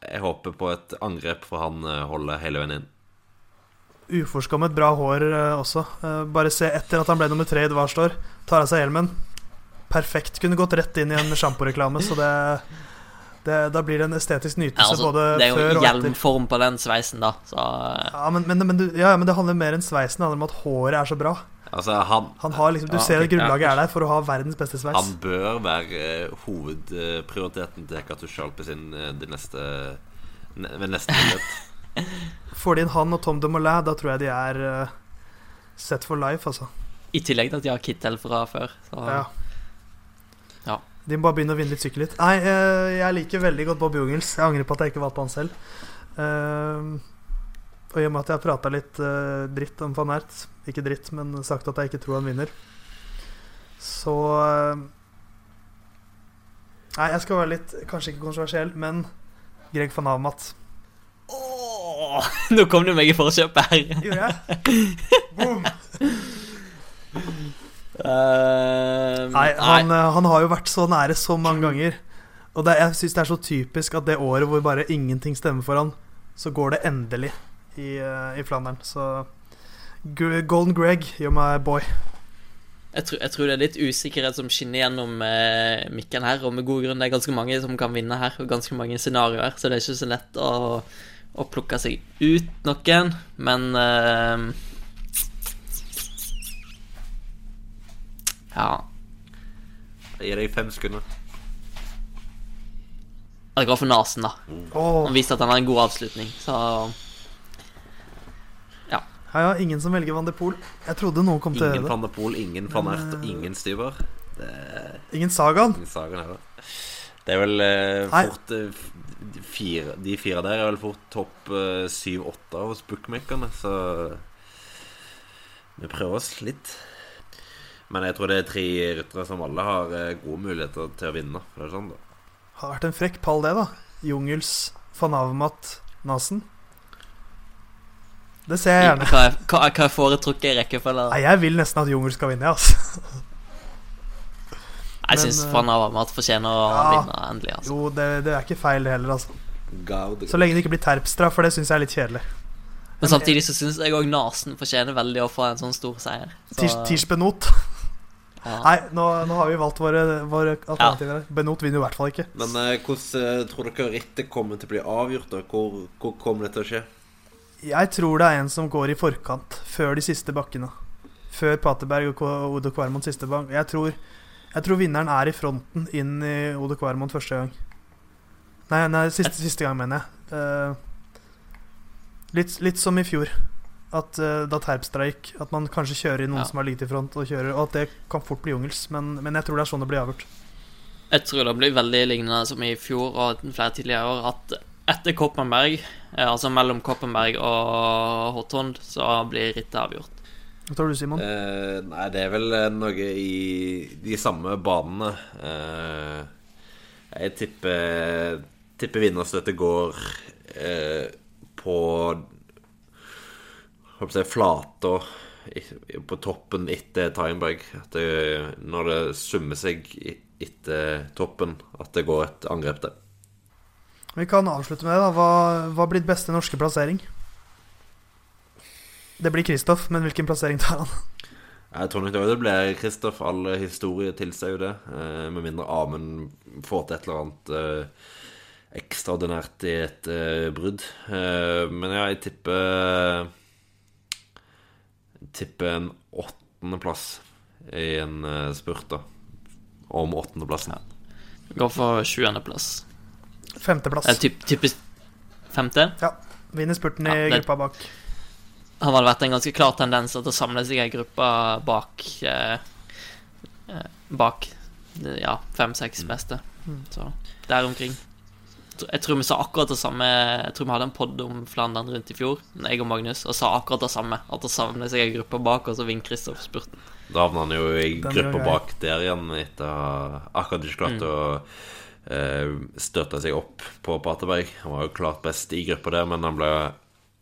[0.02, 2.88] jeg håper på et angrep fra han uh, holder hele veien inn.
[4.08, 5.84] Uforskammet bra hår uh, også.
[6.02, 8.16] Eh, bare se etter at han ble nummer tre i Dvarstår,
[8.48, 9.12] tar av seg hjelmen.
[9.92, 10.40] Perfekt.
[10.44, 12.32] Kunne gått rett inn i en sjamporeklame, så det,
[13.48, 16.48] det Da blir det en estetisk nytelse Ja, altså, både det er jo og hjelmform
[16.52, 19.78] på den sveisen, da, så eh, Ja men, men, men, ja, men det handler mer
[19.78, 20.20] enn sveisen.
[20.22, 21.34] Det handler om at håret er så bra.
[21.72, 23.72] Altså, han, Han har liksom, Du Ja, ser at grunnlaget ja.
[23.74, 24.96] er der for å ha verdens beste sveis.
[24.96, 29.64] han bør være eh, hovedprioriteten til Katusjalpe sin eh, de neste
[30.56, 32.06] ne, ved neste mulighet.
[32.62, 34.96] Får de inn han og Tom de Molay, da tror jeg de er uh,
[35.78, 36.68] set for life, altså.
[37.18, 38.74] I tillegg til at de har Kittel fra før.
[38.90, 39.24] Så, Ja.
[40.68, 40.78] Ja.
[41.08, 42.18] De må bare begynne å vinne litt sykkelritt.
[42.20, 44.34] Nei, eh, jeg liker veldig godt Bob Jungels.
[44.36, 45.70] Jeg angrer på at jeg ikke valgte han selv.
[46.20, 46.90] Eh,
[47.94, 50.84] og i og med at jeg har prata litt eh, dritt om van Ert, ikke
[50.84, 52.52] dritt, men sagt at jeg ikke tror han vinner,
[53.80, 54.14] så
[56.98, 59.04] Nei, jeg skal være litt Kanskje ikke kontroversiell, men
[59.70, 60.48] Greg van Avermaet.
[61.30, 63.84] Åh, nå kom du meg i forkjøpet her.
[64.02, 64.36] Gjorde jeg?
[65.38, 65.67] Boom!
[68.08, 70.02] Eh, Nei, han, nei.
[70.16, 71.98] han har jo vært så nære så mange ganger.
[72.58, 75.66] Og det, jeg syns det er så typisk at det året hvor bare ingenting stemmer
[75.66, 75.92] for han,
[76.38, 77.32] så går det endelig
[77.78, 78.80] i, eh, i Flandern.
[78.82, 79.26] Så
[80.16, 81.82] Golden Greg, you're my boy.
[82.98, 86.56] Jeg tror, jeg tror det er litt usikkerhet som skinner gjennom eh, mikken her, og
[86.58, 86.98] med god grunn.
[86.98, 89.84] Det er ganske mange som kan vinne her, og ganske mange scenarioer, så det er
[89.84, 90.50] ikke så lett å,
[91.38, 93.12] å plukke seg ut noen.
[93.38, 94.48] Men eh,
[98.58, 98.84] Ja.
[100.18, 101.04] Jeg gir deg fem sekunder.
[103.58, 104.32] Det går for Nasen, da.
[104.76, 106.56] Han viste at han har en god avslutning, så
[108.92, 109.00] ja,
[109.34, 110.54] ja, ingen som velger Van de Pool.
[110.88, 111.92] Jeg trodde noen kom til å Ingen gjøre det.
[111.92, 113.98] van de Pool, ingen van Ert og eh, ingen Styver.
[114.38, 115.74] Det er Ingen Sagaen.
[115.78, 116.64] ingen saken her, da.
[117.28, 118.22] Det er vel eh, Nei.
[118.30, 118.94] fort eh, f-
[119.36, 123.74] de fire, De fire der er vel fort topp eh, syv-åtte hos bookmakerne, så
[125.82, 126.78] vi prøver oss litt.
[127.94, 128.66] Men jeg tror det er tre
[129.00, 131.42] ryttere som alle har eh, gode muligheter til å vinne.
[131.54, 132.24] For det er sånn, da.
[132.62, 133.68] Har vært en frekk pall, det, da.
[134.06, 134.54] Jungels,
[135.00, 135.78] van Avermaet,
[136.08, 136.42] Nasen.
[138.48, 139.08] Det ser jeg gjerne.
[139.12, 141.08] Hva er, hva er hva er foretrukket i rekkefølge?
[141.14, 142.76] Nei, jeg vil nesten at Jungels skal vinne, altså.
[145.08, 146.88] Jeg syns men, eh, fortjener å ja.
[146.92, 147.72] vinne endelig, altså.
[147.72, 149.38] Jo, det, det er ikke feil, det heller, altså.
[149.88, 150.26] God.
[150.28, 152.24] Så lenge det ikke blir terpstra, for det syns jeg er litt kjedelig.
[153.00, 156.34] Men samtidig så syns jeg òg Nasen fortjener veldig å få en sånn stor seier.
[156.50, 157.06] Så, Tish, Tish.
[158.44, 158.58] Ja.
[158.64, 161.26] Nei, nå, nå har vi valgt våre, våre alternativer.
[161.34, 162.28] Benot vinner i hvert fall ikke.
[162.38, 165.30] Men eh, hvordan eh, tror dere rittet kommer til å bli avgjort?
[165.34, 165.42] da?
[165.52, 166.84] Hvor, hvor kommer det til å skje?
[167.68, 170.70] Jeg tror det er en som går i forkant, før de siste bakkene.
[171.34, 173.52] Før Paterberg og Odo Kvarmon siste bank.
[173.54, 173.96] Jeg tror,
[174.54, 177.52] jeg tror vinneren er i fronten inn i Odo Kvarmon første gang.
[178.72, 180.06] Nei, nei siste, siste gang, mener jeg.
[180.32, 180.72] Uh,
[182.38, 183.32] litt, litt som i fjor.
[183.96, 186.48] At uh, Da Terpstra gikk, at man kanskje kjører inn noen Ja.
[186.50, 188.90] som har ligget i front, og kjører Og at det kan fort bli jungels.
[188.92, 190.26] Men, men jeg tror det er sånn det blir avgjort.
[191.14, 194.58] Jeg tror det blir veldig lignende som i fjor og flere tidligere år, at
[194.92, 200.12] etter Koppenberg, eh, altså mellom Koppenberg og Hotond, så blir rittet avgjort.
[200.68, 201.22] Hva tror du, Simon?
[201.24, 205.14] Eh, nei, det er vel eh, noe i de samme banene.
[205.40, 206.22] Eh,
[207.24, 208.42] jeg tipper,
[208.80, 209.96] tipper vinnerstøtet går
[210.60, 211.08] eh,
[211.56, 211.78] på
[213.98, 214.94] Håper jeg flata
[216.08, 217.64] på toppen etter Timeberg.
[218.62, 219.88] Når det summer seg
[220.44, 222.98] etter toppen, at det går et angrep der.
[224.18, 225.02] Vi kan avslutte med det.
[225.06, 225.30] da Hva,
[225.78, 227.00] hva blir beste norske plassering?
[229.18, 230.94] Det blir Kristoff, men hvilken plassering tar han?
[231.68, 233.22] Jeg tror nok det blir Kristoff.
[233.22, 234.74] All historie tilsier jo det.
[234.94, 236.32] Eh, med mindre Amund
[236.66, 238.08] får til et eller annet eh,
[238.82, 240.86] ekstraordinært i et eh, brudd.
[241.10, 243.30] Eh, men ja, jeg tipper
[245.34, 247.20] Tipper en åttendeplass
[247.74, 249.00] i en eh, spurt, da.
[249.88, 250.74] Om åttendeplassen.
[251.56, 252.86] Går for 20.-plass.
[253.60, 254.08] Femteplass.
[254.12, 254.76] Eh, typ, typisk
[255.52, 255.92] femte.
[256.52, 257.76] Vinner spurten Ja, i det- gruppa bak.
[258.80, 261.28] har vel vært en ganske klar tendens til å samle seg ei gruppe
[261.66, 262.60] bak eh,
[263.70, 264.48] eh, Bak
[265.02, 266.40] ja, fem-seks beste.
[266.68, 266.86] Mm.
[266.90, 267.12] Så
[267.48, 267.96] der omkring.
[268.86, 271.90] Jeg tror vi sa akkurat det samme Jeg tror vi hadde en pod om Flandern
[271.94, 274.20] rundt i fjor, jeg og Magnus, og sa akkurat det samme.
[274.28, 276.82] At det savner seg en gruppe bak, og så vinner Kristoff spurten.
[277.14, 281.16] Da havna han jo i gruppa bak der igjen etter å akkurat ikke klart å
[282.12, 284.52] eh, seg opp på Paterberg.
[284.64, 286.52] Han var jo klart best i gruppa der, men han ble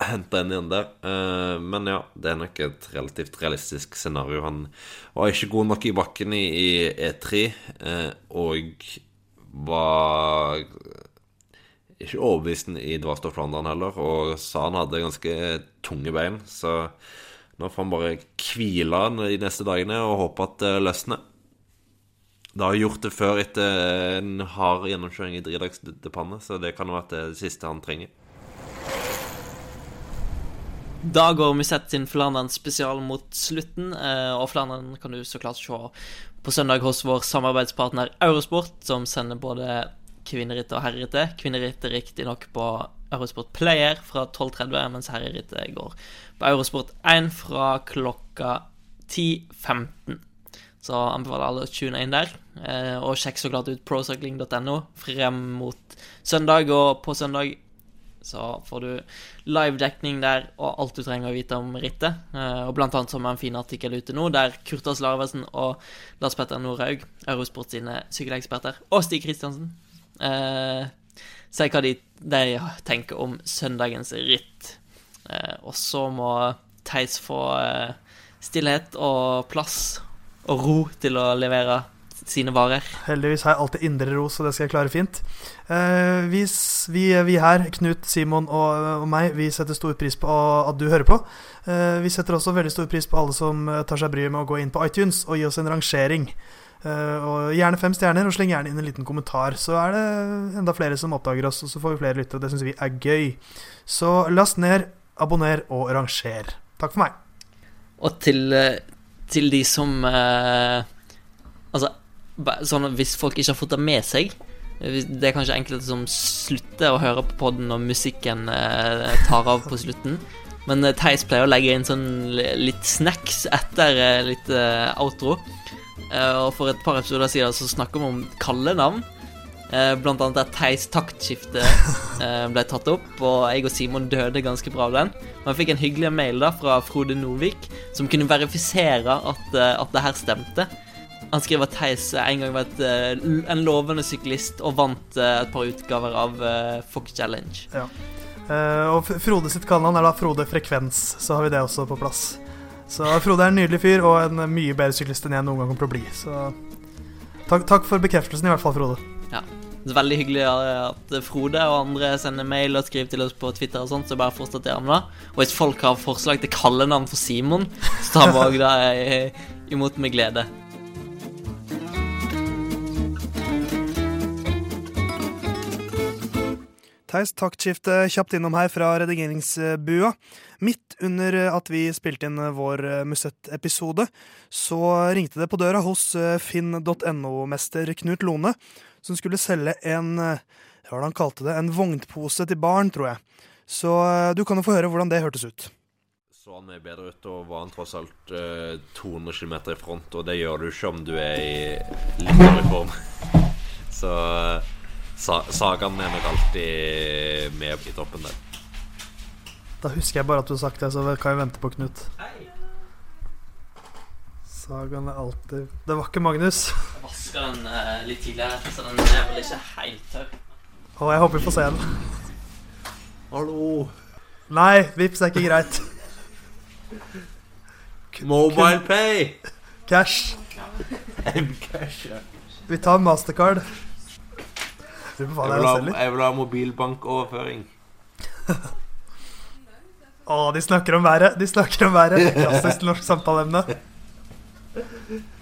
[0.04, 0.90] henta inn igjen der.
[1.06, 4.44] Eh, men ja, det er nok et relativt realistisk scenario.
[4.46, 4.66] Han
[5.16, 6.70] var ikke god nok i bakken i, i
[7.10, 7.44] E3,
[7.80, 8.90] eh, og
[9.66, 10.66] var
[12.02, 15.36] ikke overbevist i Dvarstad Flandern heller, og sa han hadde ganske
[15.86, 16.42] tunge bein.
[16.50, 16.90] Så
[17.56, 21.24] nå får han bare hvile de neste dagene og håpe at det løsner.
[22.56, 27.02] Det har gjort det før etter en hard gjennomkjøring i Dridagspanne, så det kan ha
[27.02, 28.12] vært det siste han trenger.
[31.06, 35.60] Da går Musett sin Flandern spesial mot slutten, eh, og Flandern kan du så klart
[35.60, 35.82] se
[36.46, 39.84] på søndag hos vår samarbeidspartner Eurosport, som sender både
[40.28, 41.36] kvinnerittet og herrerittet.
[41.40, 42.68] Kvinnerittet riktignok på
[43.16, 45.98] Eurosport Player fra 12.30, mens herrerittet går
[46.40, 48.56] på Eurosport 1 fra klokka
[49.08, 50.20] 10.15.
[50.86, 52.34] Så anbefaler alle å tune inn der.
[52.62, 57.56] Eh, og sjekk så klart ut procycling.no frem mot søndag, og på søndag
[58.26, 58.92] så får du
[59.54, 62.22] live-dekning der og alt du trenger å vite om rittet.
[62.34, 65.82] Eh, og blant annet så er en fin artikkel ute nå der Kurtas Larvesen og
[66.24, 69.70] Lars Petter Nordhaug, Eurosport sine sykkeleksperter, og Stig Kristiansen,
[70.22, 70.86] eh,
[71.52, 72.44] se hva de, de
[72.88, 74.76] tenker om søndagens ritt.
[75.30, 76.32] Eh, og så må
[76.86, 80.00] Theis få eh, stillhet og plass
[80.46, 81.82] og ro til å levere
[82.26, 82.86] sine varer.
[83.06, 85.20] Heldigvis har jeg alltid indre ro, så det skal jeg klare fint.
[85.70, 86.44] Eh, vi,
[86.94, 90.88] vi, vi her, Knut, Simon og, og meg, vi setter stor pris på at du
[90.90, 91.20] hører på.
[91.70, 94.46] Eh, vi setter også veldig stor pris på alle som eh, tar seg bryet med
[94.46, 96.30] å gå inn på iTunes og gi oss en rangering.
[96.86, 99.58] Eh, og Gjerne fem stjerner, og sleng gjerne inn en liten kommentar.
[99.60, 100.06] Så er det
[100.62, 102.44] enda flere som oppdager oss, og så får vi flere lyttere.
[102.44, 103.32] Det syns vi er gøy.
[103.90, 104.90] Så last ned,
[105.22, 106.56] abonner og ranger.
[106.82, 107.16] Takk for meg.
[108.06, 108.82] Og til, eh,
[109.32, 110.84] til de som eh,
[111.76, 111.90] Altså,
[112.68, 114.34] sånn hvis folk ikke har fått det med seg
[114.80, 119.64] Det er kanskje enkelte som slutter å høre på podden når musikken eh, tar av
[119.68, 120.20] på slutten.
[120.68, 122.06] Men eh, Theis pleier å legge inn sånn
[122.36, 125.38] litt snacks etter eh, litt eh, outro.
[126.14, 129.04] Eh, og for et par episoder siden så snakker vi om kallenavn.
[129.74, 134.44] Eh, blant annet at Theis taktskifte eh, ble tatt opp, og jeg og Simon døde
[134.46, 135.14] ganske bra av den.
[135.42, 139.96] Men jeg fikk en hyggelig mail da fra Frode Novik, som kunne verifisere at, at
[139.96, 140.68] det her stemte.
[141.32, 142.84] Han skriver at Theis en gang var et,
[143.50, 146.38] en lovende syklist og vant et par utgaver av
[146.94, 147.66] Fox Challenge.
[147.74, 147.88] Ja.
[148.94, 152.28] og Frode sitt kallenavn er da Frode Frekvens, så har vi det også på plass.
[152.88, 155.72] Så Frode er en nydelig fyr og en mye bedre syklist enn jeg noen gang
[155.72, 156.04] kommer til å bli.
[156.14, 159.00] Så takk, takk for bekreftelsen, i hvert fall, Frode.
[159.86, 163.52] Det er veldig hyggelig at Frode og andre sender mail og skriver til oss på
[163.54, 165.26] Twitter og sånt, så bare fortsett gjerne med det.
[165.36, 167.68] Og hvis folk har forslag til kallenavn for Simon,
[168.02, 168.72] så tar vi òg det
[169.04, 169.44] eh,
[169.76, 170.48] imot med glede.
[177.16, 180.12] Theis, taktskifte kjapt innom her fra redigeringsbua.
[180.68, 184.06] Midt under at vi spilte inn vår Musett-episode,
[184.52, 184.82] så
[185.16, 186.12] ringte det på døra hos
[186.44, 188.52] finn.no-mester Knut Lone,
[189.00, 190.14] som skulle selge en
[190.86, 193.48] hva var det han kalte det, en vognpose til barn, tror jeg.
[193.66, 195.68] Så eh, du kan jo få høre hvordan det hørtes ut.
[196.30, 200.14] Så han er bedre ut, og var han tross alt eh, 200 km i front,
[200.14, 201.56] og det gjør du ikke om du er i
[202.22, 202.94] litt dårlig form.
[204.00, 204.75] Så eh,
[205.16, 208.36] sa Sagaen er nok alltid med i toppen der.
[209.84, 212.06] Da husker jeg bare at du har sagt det, så kan jeg vente på Knut.
[214.50, 216.68] Sagaen er alltid Det var ikke Magnus.
[216.72, 220.32] Jeg vaska den uh, litt tidligere, så den er vel ikke helt tørr.
[220.96, 221.98] Og jeg håper vi får se den.
[223.32, 223.88] Hallo!
[224.50, 225.82] Nei, vips er ikke greit.
[228.34, 229.36] Mobile Pay!
[229.88, 230.38] Cash.
[231.36, 232.08] M-cash.
[232.10, 232.24] ja.
[232.68, 233.62] Vi tar mastercard.
[235.20, 235.38] Jeg vil
[235.68, 237.62] ha, jeg vil ha mobilbankoverføring.
[240.26, 241.38] Å, de snakker om været.
[241.40, 242.34] De snakker om været.
[242.36, 243.62] Klassisk norsk samtaleemne.